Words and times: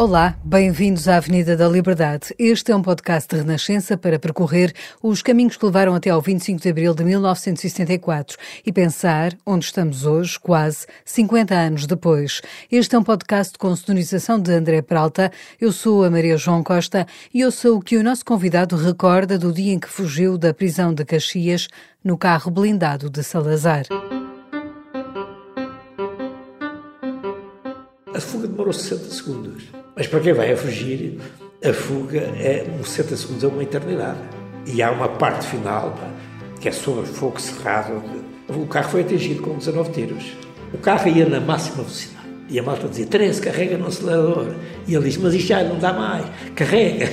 Olá, 0.00 0.38
bem-vindos 0.44 1.08
à 1.08 1.16
Avenida 1.16 1.56
da 1.56 1.68
Liberdade. 1.68 2.32
Este 2.38 2.70
é 2.70 2.76
um 2.76 2.80
podcast 2.80 3.28
de 3.28 3.42
Renascença 3.42 3.96
para 3.96 4.16
percorrer 4.16 4.72
os 5.02 5.22
caminhos 5.22 5.56
que 5.56 5.66
levaram 5.66 5.92
até 5.92 6.08
ao 6.08 6.22
25 6.22 6.62
de 6.62 6.68
abril 6.68 6.94
de 6.94 7.02
1974 7.02 8.38
e 8.64 8.72
pensar 8.72 9.36
onde 9.44 9.64
estamos 9.64 10.06
hoje, 10.06 10.38
quase 10.38 10.86
50 11.04 11.52
anos 11.52 11.84
depois. 11.84 12.40
Este 12.70 12.94
é 12.94 12.98
um 13.00 13.02
podcast 13.02 13.58
com 13.58 13.74
sonorização 13.74 14.38
de 14.38 14.52
André 14.52 14.82
Peralta. 14.82 15.32
Eu 15.60 15.72
sou 15.72 16.04
a 16.04 16.10
Maria 16.10 16.36
João 16.36 16.62
Costa 16.62 17.04
e 17.34 17.40
eu 17.40 17.50
sou 17.50 17.78
o 17.78 17.82
que 17.82 17.96
o 17.96 18.04
nosso 18.04 18.24
convidado 18.24 18.76
recorda 18.76 19.36
do 19.36 19.52
dia 19.52 19.72
em 19.72 19.80
que 19.80 19.88
fugiu 19.88 20.38
da 20.38 20.54
prisão 20.54 20.94
de 20.94 21.04
Caxias 21.04 21.66
no 22.04 22.16
carro 22.16 22.52
blindado 22.52 23.10
de 23.10 23.24
Salazar. 23.24 23.82
A 28.14 28.20
fuga 28.20 28.46
demorou 28.46 28.72
60 28.72 29.04
segundos. 29.10 29.87
Mas 29.98 30.06
para 30.06 30.20
quem 30.20 30.32
vai 30.32 30.52
a 30.52 30.56
fugir, 30.56 31.18
a 31.60 31.72
fuga 31.72 32.20
é 32.20 32.64
uns 32.78 32.90
60 32.90 33.16
segundos, 33.16 33.42
é 33.42 33.48
uma 33.48 33.64
eternidade. 33.64 34.20
E 34.64 34.80
há 34.80 34.92
uma 34.92 35.08
parte 35.08 35.44
final, 35.44 35.92
que 36.60 36.68
é 36.68 36.70
sobre 36.70 37.04
fogo 37.04 37.40
cerrado. 37.40 38.00
O 38.48 38.64
carro 38.66 38.90
foi 38.90 39.00
atingido 39.00 39.42
com 39.42 39.58
19 39.58 39.90
tiros. 39.90 40.36
O 40.72 40.78
carro 40.78 41.08
ia 41.08 41.28
na 41.28 41.40
máxima 41.40 41.82
velocidade. 41.82 42.28
E 42.48 42.60
a 42.60 42.62
malta 42.62 42.86
dizia, 42.86 43.06
Terence, 43.06 43.40
carrega 43.40 43.76
no 43.76 43.88
acelerador. 43.88 44.54
E 44.86 44.94
ele 44.94 45.04
disse, 45.04 45.18
mas 45.18 45.34
isto 45.34 45.48
já 45.48 45.64
não 45.64 45.80
dá 45.80 45.92
mais, 45.92 46.24
carrega. 46.54 47.06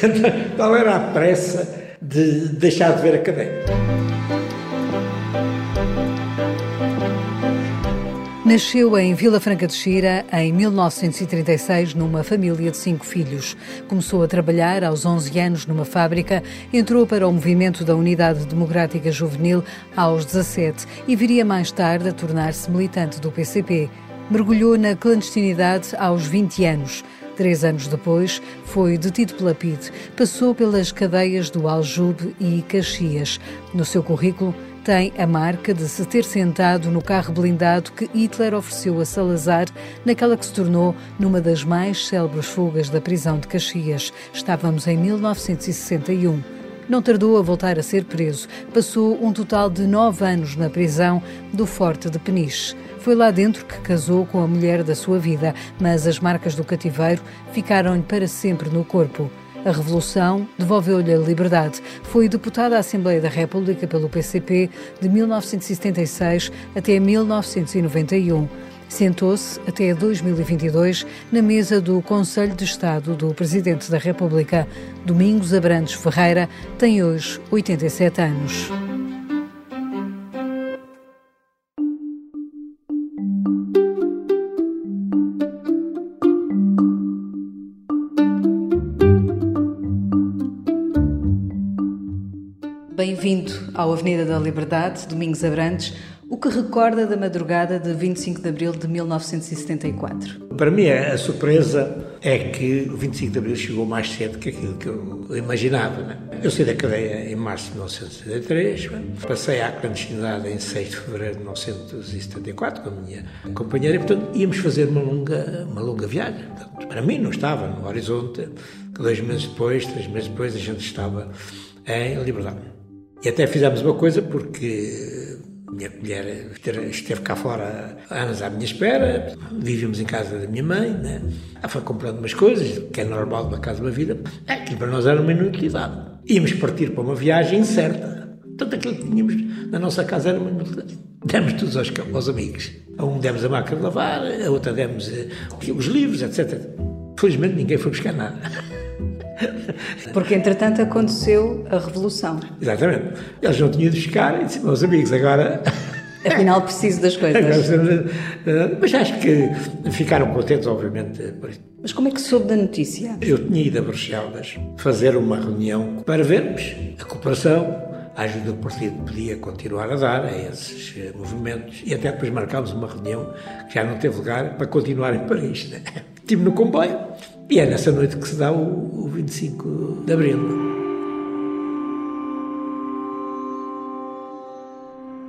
Qual 0.56 0.74
era 0.74 0.96
a 0.96 1.00
pressa 1.12 1.90
de 2.00 2.48
deixar 2.54 2.96
de 2.96 3.02
ver 3.02 3.16
a 3.16 3.18
cadeia? 3.18 3.64
Nasceu 8.50 8.98
em 8.98 9.14
Vila 9.14 9.38
Franca 9.38 9.64
de 9.64 9.72
Xira 9.72 10.26
em 10.32 10.52
1936 10.52 11.94
numa 11.94 12.24
família 12.24 12.72
de 12.72 12.76
cinco 12.76 13.06
filhos. 13.06 13.56
Começou 13.86 14.24
a 14.24 14.26
trabalhar 14.26 14.82
aos 14.82 15.06
11 15.06 15.38
anos 15.38 15.66
numa 15.66 15.84
fábrica, 15.84 16.42
entrou 16.72 17.06
para 17.06 17.28
o 17.28 17.32
movimento 17.32 17.84
da 17.84 17.94
Unidade 17.94 18.44
Democrática 18.46 19.12
Juvenil 19.12 19.62
aos 19.96 20.24
17 20.24 20.84
e 21.06 21.14
viria 21.14 21.44
mais 21.44 21.70
tarde 21.70 22.08
a 22.08 22.12
tornar-se 22.12 22.68
militante 22.68 23.20
do 23.20 23.30
PCP. 23.30 23.88
Mergulhou 24.28 24.76
na 24.76 24.96
clandestinidade 24.96 25.94
aos 25.96 26.26
20 26.26 26.64
anos. 26.64 27.04
Três 27.36 27.62
anos 27.62 27.86
depois, 27.86 28.42
foi 28.64 28.98
detido 28.98 29.34
pela 29.34 29.54
PIDE. 29.54 29.92
Passou 30.16 30.56
pelas 30.56 30.90
cadeias 30.90 31.50
do 31.50 31.68
Aljube 31.68 32.34
e 32.40 32.62
Caxias. 32.62 33.38
No 33.72 33.84
seu 33.84 34.02
currículo, 34.02 34.52
tem 34.84 35.12
a 35.18 35.26
marca 35.26 35.74
de 35.74 35.86
se 35.88 36.04
ter 36.06 36.24
sentado 36.24 36.90
no 36.90 37.02
carro 37.02 37.32
blindado 37.32 37.92
que 37.92 38.08
Hitler 38.14 38.54
ofereceu 38.54 39.00
a 39.00 39.04
Salazar 39.04 39.66
naquela 40.04 40.36
que 40.36 40.46
se 40.46 40.52
tornou 40.52 40.94
numa 41.18 41.40
das 41.40 41.62
mais 41.64 42.06
célebres 42.06 42.46
fugas 42.46 42.88
da 42.88 43.00
prisão 43.00 43.38
de 43.38 43.46
Caxias. 43.46 44.12
Estávamos 44.32 44.86
em 44.86 44.96
1961. 44.96 46.42
Não 46.88 47.02
tardou 47.02 47.36
a 47.36 47.42
voltar 47.42 47.78
a 47.78 47.82
ser 47.82 48.04
preso. 48.04 48.48
Passou 48.72 49.22
um 49.24 49.32
total 49.32 49.70
de 49.70 49.86
nove 49.86 50.24
anos 50.24 50.56
na 50.56 50.68
prisão 50.68 51.22
do 51.52 51.66
Forte 51.66 52.10
de 52.10 52.18
Peniche. 52.18 52.74
Foi 52.98 53.14
lá 53.14 53.30
dentro 53.30 53.64
que 53.64 53.78
casou 53.80 54.26
com 54.26 54.42
a 54.42 54.46
mulher 54.46 54.82
da 54.82 54.94
sua 54.94 55.18
vida, 55.18 55.54
mas 55.80 56.06
as 56.06 56.18
marcas 56.18 56.54
do 56.54 56.64
cativeiro 56.64 57.22
ficaram-lhe 57.52 58.02
para 58.02 58.26
sempre 58.26 58.68
no 58.70 58.84
corpo. 58.84 59.30
A 59.64 59.72
Revolução 59.72 60.48
devolveu-lhe 60.58 61.12
a 61.12 61.18
liberdade. 61.18 61.82
Foi 62.04 62.28
deputada 62.28 62.76
à 62.76 62.78
Assembleia 62.78 63.20
da 63.20 63.28
República 63.28 63.86
pelo 63.86 64.08
PCP 64.08 64.70
de 65.00 65.08
1976 65.08 66.50
até 66.74 66.98
1991. 66.98 68.48
Sentou-se 68.88 69.60
até 69.68 69.94
2022 69.94 71.06
na 71.30 71.42
mesa 71.42 71.80
do 71.80 72.00
Conselho 72.00 72.54
de 72.54 72.64
Estado 72.64 73.14
do 73.14 73.34
Presidente 73.34 73.90
da 73.90 73.98
República. 73.98 74.66
Domingos 75.04 75.52
Abrantes 75.52 75.94
Ferreira 75.94 76.48
tem 76.78 77.04
hoje 77.04 77.38
87 77.50 78.20
anos. 78.22 78.70
Bem-vindo 93.00 93.50
ao 93.72 93.94
Avenida 93.94 94.26
da 94.26 94.38
Liberdade, 94.38 95.06
Domingos 95.08 95.42
Abrantes. 95.42 95.94
O 96.28 96.36
que 96.36 96.50
recorda 96.50 97.06
da 97.06 97.16
madrugada 97.16 97.78
de 97.78 97.94
25 97.94 98.42
de 98.42 98.48
abril 98.50 98.72
de 98.72 98.86
1974? 98.86 100.48
Para 100.54 100.70
mim, 100.70 100.86
a 100.86 101.16
surpresa 101.16 101.96
é 102.20 102.50
que 102.50 102.90
o 102.92 102.98
25 102.98 103.32
de 103.32 103.38
abril 103.38 103.56
chegou 103.56 103.86
mais 103.86 104.10
cedo 104.10 104.38
que 104.38 104.50
aquilo 104.50 104.74
que 104.74 104.86
eu 104.86 105.34
imaginava. 105.34 106.02
Né? 106.02 106.18
Eu 106.42 106.50
saí 106.50 106.66
da 106.66 106.74
cadeia 106.74 107.32
em 107.32 107.34
março 107.36 107.68
de 107.68 107.76
1973, 107.76 108.90
passei 109.26 109.62
à 109.62 109.72
clandestinidade 109.72 110.48
em 110.50 110.58
6 110.58 110.90
de 110.90 110.96
fevereiro 110.96 111.32
de 111.36 111.40
1974 111.40 112.82
com 112.82 112.90
a 112.90 112.92
minha 112.92 113.24
companheira 113.54 113.96
e, 113.96 113.98
portanto, 113.98 114.28
íamos 114.36 114.58
fazer 114.58 114.88
uma 114.88 115.00
longa, 115.00 115.66
uma 115.66 115.80
longa 115.80 116.06
viagem. 116.06 116.44
Portanto, 116.48 116.86
para 116.86 117.00
mim, 117.00 117.16
não 117.16 117.30
estava 117.30 117.66
no 117.66 117.88
horizonte 117.88 118.46
que 118.94 119.00
dois 119.00 119.18
meses 119.20 119.46
depois, 119.46 119.86
três 119.86 120.06
meses 120.06 120.28
depois, 120.28 120.54
a 120.54 120.58
gente 120.58 120.84
estava 120.84 121.32
em 121.86 122.22
liberdade. 122.22 122.69
E 123.22 123.28
até 123.28 123.46
fizemos 123.46 123.82
uma 123.82 123.94
coisa 123.94 124.22
porque 124.22 125.38
minha 125.70 125.90
mulher 125.90 126.50
esteve 126.90 127.20
cá 127.20 127.36
fora 127.36 127.96
anos 128.10 128.42
à 128.42 128.50
minha 128.50 128.64
espera, 128.64 129.34
vivíamos 129.52 130.00
em 130.00 130.04
casa 130.04 130.38
da 130.38 130.46
minha 130.46 130.62
mãe, 130.62 130.90
né? 130.90 131.22
Ela 131.56 131.68
foi 131.68 131.80
comprando 131.82 132.18
umas 132.18 132.34
coisas, 132.34 132.82
que 132.92 133.00
é 133.00 133.04
normal 133.04 133.44
de 133.44 133.54
uma 133.54 133.60
casa 133.60 133.76
de 133.76 133.86
uma 133.86 133.90
vida. 133.90 134.18
Aquilo 134.46 134.78
para 134.78 134.86
nós 134.88 135.06
era 135.06 135.20
uma 135.20 135.32
inutilidade. 135.32 135.94
Íamos 136.26 136.52
partir 136.54 136.90
para 136.90 137.02
uma 137.02 137.14
viagem 137.14 137.60
incerta. 137.60 138.38
Tudo 138.56 138.76
aquilo 138.76 138.96
que 138.96 139.04
tínhamos 139.04 139.34
na 139.70 139.78
nossa 139.78 140.04
casa 140.04 140.30
era 140.30 140.38
uma 140.38 140.50
inutilidade. 140.50 140.98
Demos 141.24 141.52
todos 141.54 141.76
aos, 141.76 141.92
aos 142.14 142.28
amigos. 142.28 142.72
A 142.96 143.04
um 143.04 143.18
demos 143.18 143.44
a 143.44 143.48
máquina 143.48 143.76
de 143.76 143.82
lavar, 143.82 144.22
a 144.22 144.50
outra 144.50 144.72
demos 144.72 145.08
uh, 145.08 145.74
os 145.76 145.86
livros, 145.86 146.22
etc. 146.22 146.58
Felizmente 147.18 147.54
ninguém 147.54 147.78
foi 147.78 147.90
buscar 147.90 148.12
nada. 148.12 148.38
Porque, 150.12 150.34
entretanto, 150.34 150.82
aconteceu 150.82 151.64
a 151.70 151.78
Revolução. 151.78 152.40
Exatamente. 152.60 153.14
Eles 153.42 153.60
não 153.60 153.70
tinham 153.70 153.90
de 153.90 154.00
buscar 154.00 154.40
e 154.40 154.44
disse, 154.44 154.60
meus 154.60 154.82
amigos, 154.82 155.12
agora... 155.12 155.62
Afinal, 156.26 156.60
preciso 156.62 157.00
das 157.00 157.16
coisas. 157.16 157.42
Mas 158.78 158.94
acho 158.94 159.18
que 159.20 159.48
ficaram 159.90 160.32
contentes, 160.34 160.66
obviamente, 160.66 161.22
por 161.40 161.48
isso. 161.48 161.60
Mas 161.80 161.92
como 161.94 162.08
é 162.08 162.10
que 162.10 162.20
soube 162.20 162.46
da 162.46 162.56
notícia? 162.56 163.16
Eu 163.22 163.46
tinha 163.46 163.62
ido 163.62 163.78
a 163.78 163.82
Bruxelas 163.82 164.58
fazer 164.76 165.16
uma 165.16 165.40
reunião 165.40 166.02
para 166.04 166.22
vermos 166.22 166.76
a 167.00 167.04
cooperação, 167.04 167.74
a 168.14 168.22
ajuda 168.24 168.44
que 168.44 168.50
o 168.50 168.56
partido 168.56 169.02
podia 169.06 169.36
continuar 169.36 169.90
a 169.90 169.96
dar 169.96 170.24
a 170.26 170.36
esses 170.36 170.94
movimentos 171.14 171.82
e 171.86 171.94
até 171.94 172.12
depois 172.12 172.30
marcámos 172.30 172.72
uma 172.72 172.86
reunião 172.86 173.32
que 173.66 173.74
já 173.74 173.84
não 173.84 173.96
teve 173.96 174.14
lugar 174.14 174.58
para 174.58 174.66
continuar 174.66 175.14
em 175.14 175.20
Paris. 175.20 175.70
Né? 175.70 175.80
Estive 176.20 176.44
no 176.44 176.52
comboio 176.52 176.98
e 177.50 177.58
é 177.58 177.66
nessa 177.66 177.90
noite 177.90 178.16
que 178.16 178.28
se 178.28 178.36
dá 178.36 178.52
o, 178.52 179.04
o 179.04 179.08
25 179.08 180.04
de 180.06 180.12
Abril. 180.12 180.70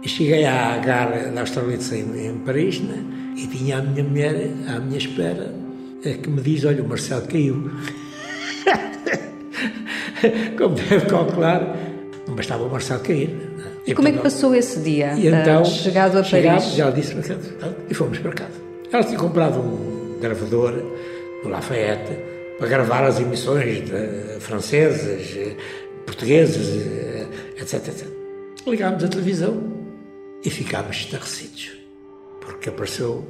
Cheguei 0.05 0.45
à 0.45 0.77
gare 0.77 1.31
da 1.31 1.41
Austerlitz 1.41 1.91
em, 1.93 2.27
em 2.27 2.37
Paris 2.39 2.79
né? 2.81 3.03
e 3.37 3.47
tinha 3.47 3.79
a 3.79 3.81
minha 3.81 4.03
mulher 4.03 4.51
à 4.67 4.79
minha 4.79 4.97
espera 4.97 5.51
que 6.01 6.29
me 6.29 6.41
diz, 6.41 6.65
olha, 6.65 6.83
o 6.83 6.87
Marcelo 6.87 7.25
caiu. 7.27 7.71
Como 10.57 10.75
deve 10.75 11.05
calcular, 11.05 11.75
não 12.27 12.35
bastava 12.35 12.63
o 12.63 12.69
Marcelo 12.69 13.01
cair. 13.01 13.29
Né? 13.29 13.65
E, 13.87 13.95
como 13.95 14.07
é 14.07 14.11
que 14.11 14.19
passou 14.19 14.53
esse 14.53 14.79
dia, 14.79 15.13
e 15.13 15.27
então, 15.27 15.65
chegado 15.65 16.19
a 16.19 16.23
Paris? 16.23 16.75
Já 16.75 16.91
disse 16.91 17.15
e 17.89 17.93
fomos 17.93 18.19
para 18.19 18.31
casa. 18.31 18.53
Ela 18.91 19.03
tinha 19.03 19.17
comprado 19.17 19.59
um 19.59 20.19
gravador 20.19 20.73
do 21.43 21.49
Lafayette 21.49 22.17
para 22.57 22.67
gravar 22.67 23.03
as 23.03 23.19
emissões 23.19 23.83
de, 23.83 24.39
francesas, 24.39 25.35
portugueses, 26.05 26.85
eh, 26.85 27.27
etc, 27.57 27.87
etc. 27.87 28.07
Ligámos 28.67 29.03
a 29.03 29.07
televisão 29.07 29.81
e 30.43 30.49
ficámos 30.49 30.97
estarrecidos, 30.97 31.71
porque 32.39 32.69
apareceu 32.69 33.25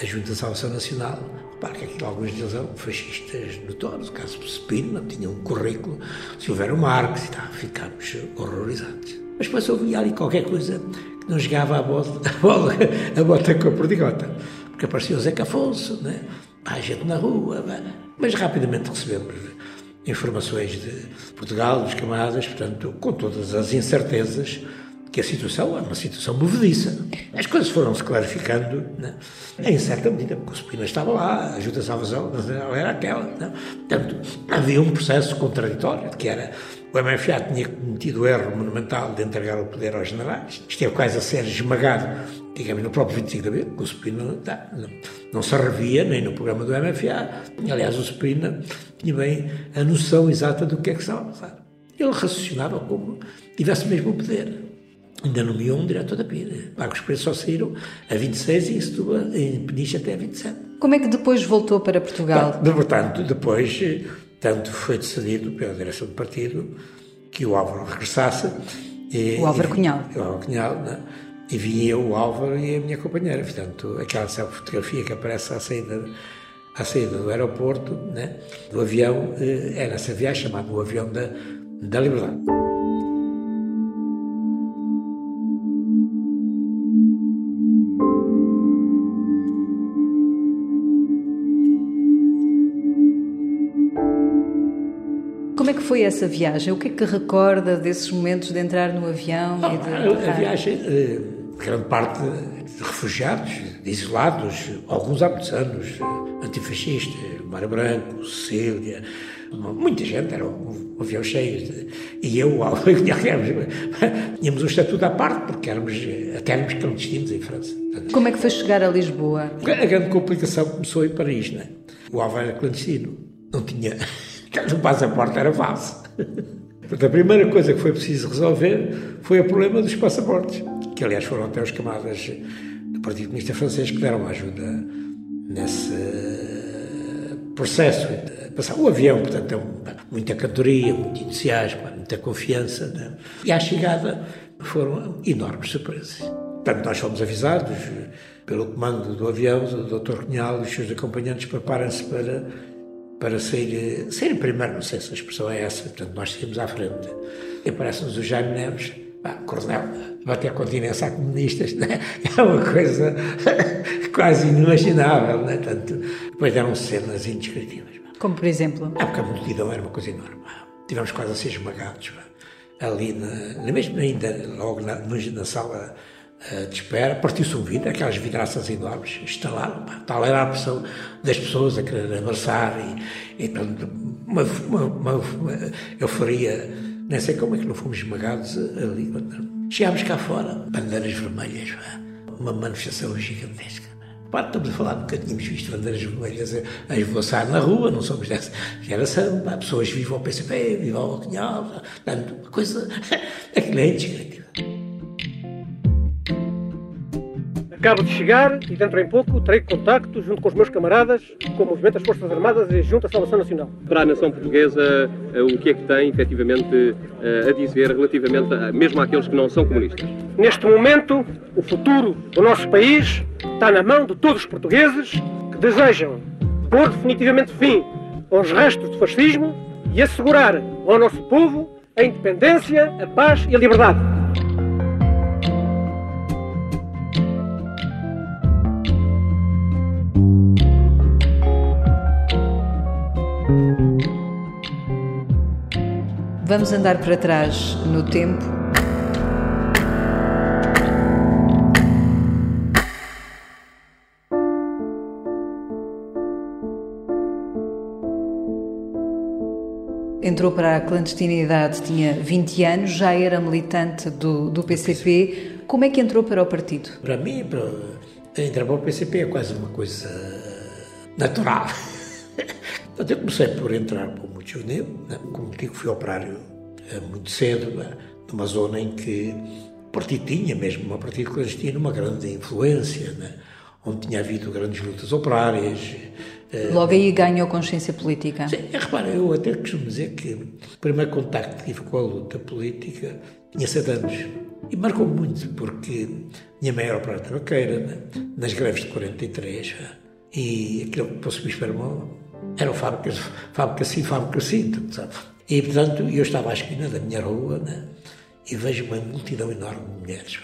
a 0.00 0.04
Junta 0.04 0.32
de 0.32 0.36
Salvação 0.36 0.70
Nacional. 0.70 1.18
Repare 1.54 1.86
que 1.86 2.04
alguns 2.04 2.32
deles 2.32 2.52
eram 2.52 2.68
fascistas 2.74 3.58
notórios, 3.66 4.08
o 4.08 4.12
caso 4.12 4.38
do 4.38 4.46
Spina, 4.46 5.02
tinha 5.08 5.30
um 5.30 5.40
currículo, 5.40 5.98
Silvério 6.38 6.76
Marques 6.76 7.24
e 7.24 7.28
tal, 7.28 7.46
ficámos 7.52 8.16
horrorizados. 8.36 9.14
Mas 9.38 9.46
depois 9.46 9.68
ouvia 9.68 10.00
ali 10.00 10.12
qualquer 10.12 10.44
coisa 10.44 10.78
que 10.78 11.30
não 11.30 11.38
jogava 11.38 11.78
a 11.78 11.82
bola, 11.82 12.20
a, 12.26 12.38
bola, 12.40 12.74
a 13.18 13.24
bota 13.24 13.54
com 13.54 13.68
a 13.68 13.72
perdigota, 13.72 14.28
porque 14.70 14.84
apareceu 14.84 15.16
o 15.16 15.20
Zeca 15.20 15.44
Afonso, 15.44 16.02
né? 16.02 16.20
A 16.64 16.80
gente 16.80 17.04
na 17.04 17.16
rua, 17.16 17.64
mas 18.18 18.34
rapidamente 18.34 18.88
recebemos 18.90 19.34
informações 20.06 20.72
de 20.72 21.06
Portugal, 21.36 21.82
dos 21.82 21.94
camaradas, 21.94 22.46
portanto, 22.46 22.94
com 23.00 23.12
todas 23.12 23.54
as 23.54 23.72
incertezas 23.72 24.60
que 25.10 25.20
a 25.20 25.24
situação 25.24 25.78
é 25.78 25.80
uma 25.80 25.94
situação 25.94 26.34
movediça. 26.34 26.98
As 27.32 27.46
coisas 27.46 27.70
foram-se 27.70 28.02
clarificando, 28.02 28.84
né? 28.98 29.14
em 29.60 29.78
certa 29.78 30.10
medida, 30.10 30.34
porque 30.34 30.52
o 30.52 30.56
Spina 30.56 30.84
estava 30.84 31.12
lá, 31.12 31.52
a 31.52 31.54
ajuda 31.54 31.78
de 31.78 31.86
salvação 31.86 32.32
era 32.74 32.90
aquela. 32.90 33.22
Né? 33.22 33.52
Portanto, 33.88 34.16
havia 34.50 34.82
um 34.82 34.90
processo 34.90 35.36
contraditório, 35.36 36.10
que 36.10 36.28
era 36.28 36.50
o 36.92 36.98
MFA 37.00 37.40
tinha 37.40 37.68
cometido 37.68 38.22
o 38.22 38.26
erro 38.26 38.56
monumental 38.56 39.14
de 39.14 39.22
entregar 39.22 39.60
o 39.60 39.66
poder 39.66 39.94
aos 39.94 40.08
generais, 40.08 40.62
esteve 40.68 40.92
quase 40.92 41.18
a 41.18 41.20
ser 41.20 41.44
esmagado, 41.44 42.08
digamos, 42.54 42.82
no 42.82 42.90
próprio 42.90 43.16
25 43.16 43.42
de 43.42 43.48
abril, 43.48 43.74
o 43.76 43.86
Spina 43.86 44.24
tá, 44.44 44.68
não, 44.72 44.88
não 45.32 45.42
se 45.42 45.56
revia 45.56 46.04
nem 46.04 46.22
no 46.22 46.32
programa 46.32 46.64
do 46.64 46.72
MFA. 46.72 47.42
Aliás, 47.70 47.98
o 47.98 48.04
Spina 48.04 48.60
tinha 48.98 49.14
bem 49.14 49.50
a 49.74 49.82
noção 49.82 50.30
exata 50.30 50.64
do 50.64 50.76
que 50.78 50.90
é 50.90 50.94
que 50.94 51.00
estava 51.00 51.22
a 51.22 51.24
passar. 51.24 51.66
Ele 51.98 52.10
raciocinava 52.10 52.80
como 52.80 53.18
tivesse 53.56 53.86
mesmo 53.86 54.10
o 54.10 54.14
poder 54.14 54.64
ainda 55.24 55.42
nomeou 55.42 55.78
um 55.78 55.86
diretor 55.86 56.16
da 56.16 56.24
PIDE. 56.24 56.72
Pagos 56.76 57.00
Preços 57.00 57.24
só 57.24 57.34
saíram 57.34 57.72
a 58.10 58.14
26 58.14 58.68
e 58.68 58.82
Setúbal, 58.82 59.34
em 59.34 59.64
Peniche 59.64 59.96
até 59.96 60.14
a 60.14 60.16
27. 60.16 60.56
Como 60.78 60.94
é 60.94 60.98
que 60.98 61.08
depois 61.08 61.42
voltou 61.42 61.80
para 61.80 62.00
Portugal? 62.00 62.60
Bom, 62.62 62.72
portanto, 62.74 63.22
depois, 63.22 63.80
tanto 64.38 64.70
foi 64.70 64.98
decidido 64.98 65.52
pela 65.52 65.74
direção 65.74 66.06
do 66.06 66.12
partido 66.12 66.76
que 67.30 67.46
o 67.46 67.56
Álvaro 67.56 67.84
regressasse. 67.84 68.50
E, 69.10 69.38
o 69.40 69.46
Álvaro 69.46 69.68
Cunhal. 69.70 70.04
O 70.14 70.20
Álvaro 70.20 70.44
Cunhal, 70.44 70.76
né? 70.82 71.00
E 71.50 71.58
vinha 71.58 71.96
o 71.96 72.14
Álvaro 72.16 72.58
e 72.58 72.76
a 72.76 72.80
minha 72.80 72.98
companheira. 72.98 73.42
Portanto, 73.42 73.98
aquela 74.00 74.28
fotografia 74.28 75.04
que 75.04 75.12
aparece 75.12 75.52
à 75.52 75.60
saída, 75.60 76.04
à 76.74 76.84
saída 76.84 77.18
do 77.18 77.30
aeroporto, 77.30 77.94
né? 77.94 78.36
do 78.70 78.80
avião, 78.80 79.34
eh, 79.38 79.74
é 79.76 79.88
nessa 79.88 80.12
viagem 80.14 80.44
chamada 80.44 80.72
o 80.72 80.80
avião 80.80 81.10
da, 81.12 81.30
da 81.82 82.00
liberdade. 82.00 82.40
foi 95.84 96.02
essa 96.02 96.26
viagem? 96.26 96.72
O 96.72 96.76
que 96.76 96.88
é 96.88 96.90
que 96.90 97.04
recorda 97.04 97.76
desses 97.76 98.10
momentos 98.10 98.50
de 98.50 98.58
entrar 98.58 98.92
no 98.92 99.06
avião 99.06 99.58
e 99.58 99.78
de. 99.78 100.26
A, 100.26 100.30
a 100.30 100.32
viagem, 100.32 100.80
eh, 100.84 101.20
grande 101.58 101.84
parte 101.84 102.20
de 102.20 102.82
refugiados, 102.82 103.50
de 103.82 103.90
isolados, 103.90 104.70
alguns 104.88 105.22
há 105.22 105.28
muitos 105.28 105.52
anos, 105.52 105.86
antifascistas, 106.42 107.14
Mário 107.44 107.68
Branco, 107.68 108.24
Cecília, 108.24 109.02
muita 109.52 110.04
gente, 110.04 110.34
era 110.34 110.44
um 110.44 110.96
avião 111.00 111.22
cheio. 111.22 111.88
E 112.22 112.38
eu, 112.38 112.58
tínhamos 114.40 114.62
um 114.62 114.66
estatuto 114.66 115.04
à 115.04 115.10
parte, 115.10 115.52
porque 115.52 115.70
éramos, 115.70 115.94
até 116.36 116.52
éramos 116.52 116.74
clandestinos 116.74 117.30
em 117.30 117.40
França. 117.40 117.74
Como 118.12 118.28
é 118.28 118.32
que 118.32 118.38
foi 118.38 118.50
chegar 118.50 118.82
a 118.82 118.88
Lisboa? 118.88 119.50
A 119.62 119.86
grande 119.86 120.10
complicação 120.10 120.64
começou 120.66 121.04
em 121.04 121.10
Paris, 121.10 121.52
né? 121.52 121.68
O 122.12 122.20
Álvaro 122.20 122.48
era 122.48 122.58
clandestino, 122.58 123.16
não 123.52 123.62
tinha 123.62 123.96
o 124.72 124.78
passaporte 124.80 125.38
era 125.38 125.52
falso. 125.52 126.02
Portanto, 126.80 127.06
a 127.06 127.08
primeira 127.08 127.48
coisa 127.50 127.72
que 127.72 127.80
foi 127.80 127.92
preciso 127.92 128.28
resolver 128.28 128.94
foi 129.22 129.40
o 129.40 129.44
problema 129.44 129.80
dos 129.80 129.94
passaportes, 129.94 130.62
que 130.94 131.04
aliás 131.04 131.24
foram 131.24 131.44
até 131.44 131.62
os 131.62 131.70
camadas 131.70 132.30
do 132.92 133.00
Partido 133.00 133.26
Comunista 133.26 133.54
Francês 133.54 133.90
que 133.90 133.98
deram 133.98 134.26
ajuda 134.26 134.84
nesse 135.48 135.92
processo. 137.54 138.08
Passar 138.54 138.76
o 138.76 138.88
avião, 138.88 139.20
portanto, 139.20 139.54
é 139.54 139.94
muita 140.10 140.34
cantoria, 140.34 140.94
muito 140.94 141.22
entusiasmo, 141.22 141.80
muita 141.96 142.18
confiança. 142.18 142.86
Né? 142.88 143.14
E 143.44 143.52
à 143.52 143.58
chegada 143.58 144.24
foram 144.60 145.20
enormes 145.26 145.70
surpresas. 145.70 146.18
Portanto, 146.18 146.84
nós 146.84 146.98
fomos 146.98 147.20
avisados 147.20 147.76
pelo 148.46 148.66
comando 148.66 149.14
do 149.16 149.28
avião, 149.28 149.64
o 149.64 149.98
Dr. 150.00 150.24
Cunhal 150.24 150.60
e 150.60 150.62
os 150.62 150.70
seus 150.70 150.90
acompanhantes 150.90 151.46
preparem-se 151.46 152.04
para 152.04 152.44
para 153.18 153.38
sair, 153.38 154.12
sair 154.12 154.34
primeiro, 154.34 154.74
não 154.74 154.82
sei 154.82 155.00
se 155.00 155.10
a 155.10 155.14
expressão 155.14 155.48
é 155.48 155.62
essa, 155.62 155.84
portanto 155.84 156.14
nós 156.14 156.32
seguimos 156.32 156.58
à 156.58 156.68
frente. 156.68 157.08
E 157.64 157.70
aparece-nos 157.70 158.18
o 158.18 158.22
Jaime 158.22 158.52
Neves, 158.52 158.92
pá, 159.24 159.32
coronel, 159.46 159.82
bater 160.24 160.48
a 160.48 160.52
continência 160.52 161.08
a 161.08 161.10
comunistas, 161.10 161.72
né? 161.72 161.98
é 162.36 162.42
uma 162.42 162.62
coisa 162.62 163.16
quase 164.14 164.46
inimaginável, 164.46 165.38
né? 165.38 165.56
Portanto, 165.56 165.94
depois 166.30 166.52
deram 166.52 166.74
cenas 166.74 167.26
indescritíveis. 167.26 168.00
Como 168.18 168.34
por 168.34 168.44
exemplo? 168.44 168.92
É 169.00 169.04
porque 169.04 169.20
a 169.20 169.22
multidão 169.22 169.72
era 169.72 169.80
uma 169.82 169.90
coisa 169.90 170.10
enorme. 170.10 170.44
Tivemos 170.86 171.10
quase 171.10 171.32
a 171.32 171.34
ser 171.34 171.48
esmagados 171.48 172.12
ali, 172.80 173.14
na, 173.14 173.64
na 173.64 173.72
mesmo 173.72 173.98
ainda 173.98 174.46
logo 174.58 174.80
na, 174.80 174.96
na 174.96 175.44
sala 175.44 175.94
eh, 176.50 176.66
de 176.66 176.74
espera, 176.74 177.14
partiu-se 177.14 177.56
um 177.56 177.62
vidro, 177.62 177.88
aquelas 177.88 178.16
vidraças 178.16 178.68
enormes, 178.68 179.18
instalaram, 179.22 179.84
pá, 179.86 180.02
tal 180.06 180.24
era 180.24 180.42
a 180.42 180.46
pressão 180.46 180.84
das 181.22 181.38
pessoas 181.38 181.78
a 181.78 181.82
querer 181.82 182.18
abraçar 182.18 182.76
e, 183.38 183.46
e 183.46 183.48
uma, 184.26 184.42
uma, 184.42 184.84
uma, 184.84 185.14
uma, 185.14 185.72
euforia, 185.98 186.70
nem 187.08 187.20
sei 187.20 187.34
como 187.36 187.54
é 187.54 187.58
que 187.58 187.66
não 187.66 187.74
fomos 187.74 187.98
esmagados 187.98 188.56
ali. 188.56 189.12
Chegámos 189.70 190.02
cá 190.02 190.16
fora, 190.16 190.54
bandeiras 190.70 191.12
vermelhas, 191.12 191.70
pá, 191.72 192.00
uma 192.38 192.52
manifestação 192.52 193.16
gigantesca. 193.18 193.86
Pá, 194.30 194.46
estamos 194.46 194.68
a 194.68 194.72
falar, 194.72 194.96
nunca 194.96 195.16
tínhamos 195.16 195.44
visto 195.44 195.70
bandeiras 195.70 196.02
vermelhas 196.02 196.54
a, 196.88 196.98
esvoaçar 196.98 197.48
na 197.48 197.60
rua, 197.60 197.90
não 197.90 198.02
somos 198.02 198.28
dessa 198.28 198.50
geração, 198.82 199.40
pá, 199.40 199.56
pessoas 199.56 199.90
vivam 199.90 200.18
ao 200.18 200.22
PCP, 200.22 200.78
vivam 200.82 201.02
ao 201.02 201.20
Cunhal, 201.20 201.82
tanto, 202.04 202.34
uma 202.34 202.50
coisa, 202.50 202.88
aquilo 203.56 203.78
é 203.80 203.86
indescritível. 203.86 204.83
Acabo 207.84 208.02
de 208.02 208.12
chegar 208.12 208.60
e 208.70 208.76
dentro 208.76 208.98
em 208.98 209.06
pouco 209.06 209.38
terei 209.42 209.60
contacto 209.60 210.22
junto 210.22 210.40
com 210.40 210.48
os 210.48 210.54
meus 210.54 210.70
camaradas 210.70 211.22
com 211.54 211.64
o 211.64 211.66
Movimento 211.66 211.98
das 211.98 212.02
Forças 212.02 212.30
Armadas 212.32 212.72
e 212.72 212.80
junto 212.80 213.06
à 213.06 213.10
Salvação 213.10 213.38
Nacional. 213.38 213.68
Para 213.86 214.00
a 214.00 214.06
nação 214.06 214.30
portuguesa, 214.30 215.10
eh, 215.34 215.42
o 215.42 215.58
que 215.58 215.68
é 215.68 215.74
que 215.74 215.82
tem 215.82 216.08
efetivamente 216.08 216.96
eh, 217.22 217.50
a 217.50 217.52
dizer 217.52 217.94
relativamente 217.94 218.54
a, 218.54 218.72
mesmo 218.72 219.02
àqueles 219.02 219.28
que 219.28 219.36
não 219.36 219.50
são 219.50 219.66
comunistas? 219.66 220.08
Neste 220.38 220.64
momento, 220.64 221.26
o 221.54 221.60
futuro 221.60 222.16
do 222.32 222.40
nosso 222.40 222.66
país 222.70 223.22
está 223.52 223.70
na 223.70 223.82
mão 223.82 224.06
de 224.06 224.16
todos 224.16 224.40
os 224.40 224.46
portugueses 224.46 225.10
que 225.52 225.58
desejam 225.58 226.22
pôr 226.70 226.88
definitivamente 226.88 227.52
fim 227.52 227.84
aos 228.30 228.50
restos 228.50 228.88
do 228.88 228.96
fascismo 228.96 229.54
e 229.92 230.00
assegurar 230.00 230.56
ao 230.86 230.98
nosso 230.98 231.22
povo 231.24 231.78
a 231.94 232.02
independência, 232.02 232.90
a 232.98 233.06
paz 233.08 233.46
e 233.46 233.54
a 233.54 233.58
liberdade. 233.58 234.13
Vamos 246.54 246.72
andar 246.72 247.00
para 247.00 247.16
trás 247.16 247.74
no 247.84 248.04
tempo. 248.04 248.44
Entrou 260.22 260.52
para 260.52 260.76
a 260.76 260.80
clandestinidade, 260.80 261.82
tinha 261.82 262.12
20 262.12 262.62
anos, 262.62 262.90
já 262.92 263.12
era 263.12 263.40
militante 263.40 264.08
do, 264.08 264.48
do 264.48 264.62
PCP. 264.62 265.62
Como 265.66 265.84
é 265.84 265.90
que 265.90 266.00
entrou 266.00 266.22
para 266.22 266.40
o 266.40 266.46
partido? 266.46 266.88
Para 267.02 267.16
mim, 267.16 267.44
para, 267.44 268.44
entrar 268.44 268.64
para 268.64 268.74
o 268.74 268.78
PCP 268.78 269.22
é 269.22 269.24
quase 269.24 269.54
uma 269.54 269.70
coisa 269.70 270.08
natural. 271.18 271.66
Portanto, 272.94 273.10
eu 273.10 273.16
comecei 273.16 273.48
por 273.48 273.74
entrar 273.74 274.06
por 274.06 274.30
muito 274.30 274.33
juvenil, 274.44 274.86
né? 275.08 275.18
como 275.32 275.50
digo, 275.56 275.74
fui 275.74 275.90
operário 275.90 276.38
eh, 276.90 277.00
muito 277.00 277.30
cedo, 277.30 277.70
né? 277.72 277.96
numa 278.30 278.46
zona 278.46 278.80
em 278.80 278.92
que 278.92 279.34
o 279.86 279.90
partido 279.90 280.24
tinha, 280.26 280.54
mesmo 280.54 280.84
uma 280.84 280.98
partido 280.98 281.30
clandestino, 281.30 281.78
uma 281.78 281.92
grande 281.92 282.32
influência, 282.32 283.12
né? 283.12 283.34
onde 283.84 284.08
tinha 284.08 284.20
havido 284.20 284.50
grandes 284.50 284.80
lutas 284.80 285.12
operárias, 285.12 285.78
Logo 286.72 286.92
aí 286.92 287.10
ganhou 287.10 287.48
consciência 287.48 287.92
política. 287.92 288.48
Sim, 288.48 288.68
é, 288.72 288.78
repara, 288.78 289.08
eu 289.08 289.32
até 289.32 289.54
costumo 289.54 289.86
dizer 289.86 290.10
que 290.10 290.34
o 290.34 290.78
primeiro 290.80 291.10
contacto 291.10 291.56
que 291.56 291.64
tive 291.64 291.80
com 291.80 291.96
a 291.96 292.00
luta 292.00 292.38
política 292.38 293.20
tinha 293.50 293.66
sete 293.66 293.90
anos. 293.90 294.12
E 294.70 294.76
marcou 294.76 295.06
muito, 295.06 295.48
porque 295.54 296.08
minha 296.60 296.72
mãe 296.72 296.86
era 296.86 296.98
operária 296.98 297.22
tabaqueira, 297.22 297.80
né? 297.80 297.98
nas 298.36 298.52
greves 298.52 298.82
de 298.82 298.88
43, 298.88 299.74
e 300.34 300.84
aquilo 300.88 301.08
que 301.08 301.14
Poço 301.18 301.42
Bispo 301.42 301.64
era, 301.64 301.74
era 302.56 302.72
fábrica, 302.72 303.16
fábrica 303.52 303.82
assim, 303.82 304.02
fábrica 304.02 304.38
assim, 304.38 304.72
sabe? 304.90 305.12
E, 305.48 305.60
portanto, 305.60 306.02
eu 306.02 306.22
estava 306.22 306.50
à 306.50 306.54
esquina 306.54 306.88
da 306.88 306.98
minha 306.98 307.20
rua, 307.20 307.58
né? 307.58 307.84
e 308.50 308.56
vejo 308.56 308.84
uma 308.84 308.96
multidão 308.96 309.50
enorme 309.50 309.80
de 309.80 310.00
mulheres, 310.00 310.38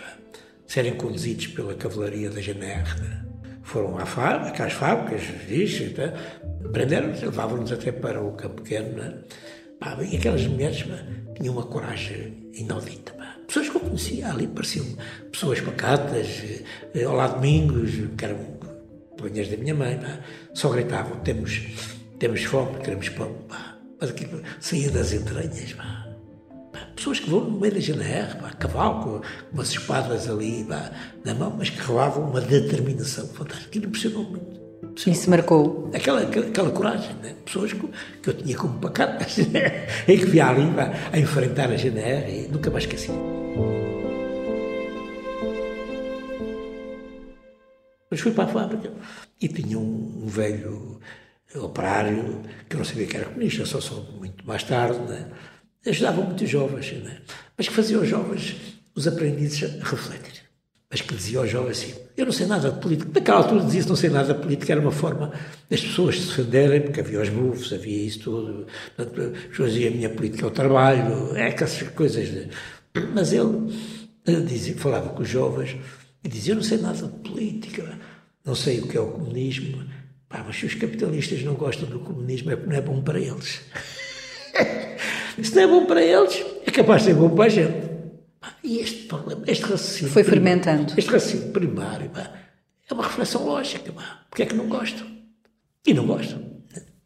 serem 0.66 0.94
conduzidos 0.94 1.48
pela 1.48 1.74
cavalaria 1.74 2.30
da 2.30 2.40
GNR, 2.40 3.00
né? 3.00 3.24
foram 3.62 3.98
à 3.98 4.06
fábrica, 4.06 4.64
às 4.64 4.72
fábricas, 4.72 5.22
vixe, 5.46 5.84
então, 5.84 6.12
prenderam-nos, 6.72 7.20
levavam-nos 7.22 7.72
até 7.72 7.92
para 7.92 8.22
o 8.22 8.32
campo 8.32 8.62
pequeno, 8.62 8.96
né? 8.96 9.14
E 10.10 10.16
aquelas 10.16 10.46
mulheres 10.46 10.84
tinham 11.36 11.54
uma 11.54 11.64
coragem 11.64 12.50
inaudita. 12.52 13.14
Pessoas 13.46 13.68
que 13.68 13.76
eu 13.76 13.80
conhecia 13.80 14.28
ali, 14.28 14.46
pareciam 14.46 14.86
pessoas 15.30 15.60
pacatas, 15.60 16.26
eh, 16.94 17.06
Olá 17.06 17.28
Domingos, 17.28 17.90
que 18.16 18.24
eram 18.24 18.59
companheiras 19.20 19.50
da 19.50 19.56
minha 19.56 19.74
mãe, 19.74 19.98
pá, 19.98 20.18
só 20.54 20.68
gritavam: 20.70 21.18
temos, 21.20 21.62
temos 22.18 22.42
fome, 22.44 22.78
queremos 22.78 23.08
pão. 23.10 23.32
Pá. 23.48 23.76
Mas 24.00 24.10
aquilo 24.10 24.42
saía 24.58 24.90
das 24.90 25.12
entranhas. 25.12 25.72
Pá. 25.74 26.06
Pessoas 26.96 27.20
que 27.20 27.30
vão 27.30 27.44
no 27.44 27.60
meio 27.60 27.74
da 27.74 27.80
GNR, 27.80 28.36
pá, 28.40 28.50
cavalo, 28.50 29.02
com 29.02 29.20
umas 29.52 29.70
espadas 29.70 30.28
ali 30.28 30.64
pá, 30.64 30.90
na 31.24 31.34
mão, 31.34 31.54
mas 31.56 31.70
que 31.70 31.78
revelavam 31.78 32.28
uma 32.28 32.40
determinação 32.40 33.26
fantástica. 33.28 33.68
Aquilo 33.68 33.86
impressionou 33.86 34.24
muito. 34.24 34.60
Isso 35.06 35.30
marcou. 35.30 35.90
Aquela, 35.94 36.22
aquela, 36.22 36.46
aquela 36.46 36.70
coragem, 36.70 37.14
né? 37.22 37.34
pessoas 37.44 37.72
que, 37.72 37.88
que, 38.22 38.30
eu 38.30 38.34
tinha 38.34 38.56
como 38.56 38.78
pacatas 38.78 39.38
e 40.08 40.16
que 40.18 40.26
via 40.26 40.48
ali 40.48 40.62
a 41.12 41.18
enfrentar 41.18 41.70
a 41.70 41.76
GNR 41.76 42.30
e 42.30 42.48
nunca 42.48 42.70
mais 42.70 42.84
esqueci. 42.84 43.10
Mas 48.10 48.20
fui 48.20 48.32
para 48.32 48.44
a 48.44 48.48
fábrica 48.48 48.92
e 49.40 49.48
tinha 49.48 49.78
um, 49.78 50.22
um 50.24 50.26
velho 50.26 51.00
operário 51.54 52.42
que 52.68 52.76
eu 52.76 52.78
não 52.78 52.84
sabia 52.84 53.06
que 53.06 53.16
era 53.16 53.26
comunista, 53.26 53.64
só 53.64 53.80
soube 53.80 54.12
muito 54.18 54.46
mais 54.46 54.62
tarde, 54.64 54.98
né? 55.00 55.26
ajudava 55.86 56.22
muito 56.22 56.44
os 56.44 56.50
jovens, 56.50 56.92
né? 56.92 57.18
mas 57.56 57.68
que 57.68 57.74
fazia 57.74 57.98
os 57.98 58.08
jovens, 58.08 58.56
os 58.94 59.06
aprendizes, 59.06 59.62
a 59.62 59.88
refletir. 59.88 60.40
Mas 60.90 61.00
que 61.02 61.14
dizia 61.14 61.38
aos 61.38 61.48
jovens 61.48 61.78
assim: 61.78 61.94
Eu 62.16 62.26
não 62.26 62.32
sei 62.32 62.46
nada 62.46 62.68
de 62.68 62.80
política. 62.80 63.08
Naquela 63.14 63.38
altura 63.38 63.64
dizia-se 63.64 63.88
não 63.88 63.94
sei 63.94 64.10
nada 64.10 64.34
de 64.34 64.40
política, 64.40 64.72
era 64.72 64.80
uma 64.80 64.90
forma 64.90 65.32
das 65.70 65.80
pessoas 65.80 66.18
se 66.18 66.26
defenderem, 66.26 66.80
porque 66.82 66.98
havia 66.98 67.22
os 67.22 67.28
bufos, 67.28 67.72
havia 67.72 68.06
isso 68.06 68.18
tudo. 68.18 68.66
Portanto, 68.96 69.32
diziam: 69.56 69.92
A 69.92 69.94
minha 69.94 70.10
política 70.10 70.44
é 70.44 70.48
o 70.48 70.50
trabalho, 70.50 71.36
é 71.36 71.46
aquelas 71.46 71.80
coisas. 71.82 72.28
De... 72.28 72.48
Mas 73.14 73.32
ele 73.32 73.70
dizia, 74.48 74.76
falava 74.76 75.10
com 75.10 75.22
os 75.22 75.28
jovens 75.28 75.76
e 76.22 76.28
dizia: 76.28 76.52
Eu 76.52 76.56
não 76.56 76.62
sei 76.62 76.78
nada 76.78 77.06
de 77.06 77.28
política, 77.28 77.98
não 78.44 78.54
sei 78.54 78.80
o 78.80 78.88
que 78.88 78.96
é 78.96 79.00
o 79.00 79.12
comunismo. 79.12 79.84
Pá, 80.28 80.44
mas 80.46 80.56
se 80.56 80.66
os 80.66 80.74
capitalistas 80.74 81.42
não 81.42 81.54
gostam 81.54 81.88
do 81.88 81.98
comunismo, 82.00 82.52
é 82.52 82.56
porque 82.56 82.70
não 82.70 82.76
é 82.76 82.80
bom 82.80 83.02
para 83.02 83.18
eles. 83.18 83.62
se 85.42 85.54
não 85.56 85.62
é 85.62 85.66
bom 85.66 85.86
para 85.86 86.02
eles, 86.02 86.44
é 86.64 86.70
capaz 86.70 87.02
de 87.02 87.08
ser 87.08 87.14
bom 87.14 87.30
para 87.30 87.46
a 87.46 87.48
gente. 87.48 87.90
E 88.62 88.78
este 88.78 89.06
problema, 89.06 89.42
este 89.46 89.64
raciocínio. 89.64 90.12
Foi 90.12 90.22
fermentando. 90.22 90.94
Este 90.96 91.10
raciocínio 91.10 91.52
primário 91.52 92.10
pá, 92.10 92.32
é 92.88 92.94
uma 92.94 93.02
reflexão 93.02 93.44
lógica. 93.44 93.92
Pá. 93.92 94.24
Porque 94.30 94.44
é 94.44 94.46
que 94.46 94.54
não 94.54 94.68
gostam? 94.68 95.06
E 95.86 95.94
não 95.94 96.06
gostam. 96.06 96.50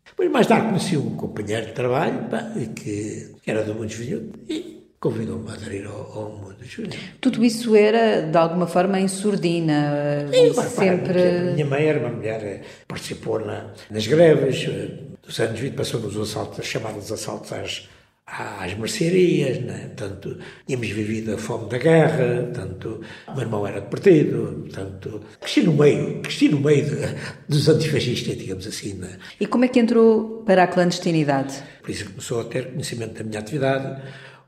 Depois, 0.05 0.31
mais 0.31 0.47
tarde, 0.47 0.69
conheci 0.69 0.97
um 0.97 1.17
companheiro 1.17 1.67
de 1.67 1.73
trabalho 1.73 2.29
pá, 2.29 2.53
que 2.77 3.35
era 3.47 3.65
do 3.65 3.75
Mundo 3.75 3.89
Juvenil 3.89 4.31
e 4.49 4.74
convidou-me 5.01 5.49
a 5.51 5.55
aderir 5.55 5.87
ao, 5.87 6.13
ao 6.13 6.31
Mundo 6.31 6.57
Juvenil. 6.63 6.99
Tudo 7.21 7.45
isso 7.45 7.77
era, 7.77 8.23
de 8.23 8.37
alguma 8.37 8.67
forma, 8.67 8.99
em 9.01 9.09
surdina? 9.09 10.27
E, 10.33 10.55
sempre... 10.55 11.23
a 11.23 11.53
minha 11.53 11.67
mãe 11.67 11.85
era 11.85 12.01
uma 12.01 12.11
mulher, 12.11 12.63
participou 12.89 13.41
na, 13.41 13.73
nas 13.91 14.07
greves 14.07 14.67
dos 15.23 15.41
anos 15.41 15.59
20, 15.59 15.75
passou 15.75 16.01
nos 16.01 16.17
assaltos, 16.17 16.61
as 16.61 16.67
chamadas 16.67 17.11
assaltos 17.11 17.53
às 17.53 17.89
às 18.27 18.75
mercearias, 18.75 19.61
né? 19.61 19.91
tanto 19.95 20.39
tínhamos 20.67 20.89
vivido 20.89 21.35
a 21.35 21.39
fome 21.39 21.69
da 21.69 21.77
guerra, 21.77 22.51
tanto 22.55 23.03
o 23.29 23.33
meu 23.33 23.43
irmão 23.43 23.67
era 23.67 23.81
de 23.81 23.89
partido, 23.89 24.67
tanto 24.73 25.21
cresci 25.39 25.63
no 25.63 25.75
meio, 25.75 26.23
cresci 26.23 26.49
no 26.49 26.59
meio 26.59 26.87
de, 26.87 26.97
dos 27.47 27.69
antifascistas, 27.69 28.37
digamos 28.37 28.67
assim. 28.67 28.95
Né? 28.95 29.19
E 29.39 29.47
como 29.47 29.67
é 29.67 29.69
que 29.69 29.79
entrou 29.79 30.43
para 30.47 30.63
a 30.65 30.67
clandestinidade? 30.67 31.63
Por 31.83 31.91
isso 31.91 32.07
começou 32.07 32.41
a 32.41 32.45
ter 32.45 32.71
conhecimento 32.71 33.19
da 33.19 33.25
minha 33.25 33.41
atividade, 33.41 34.03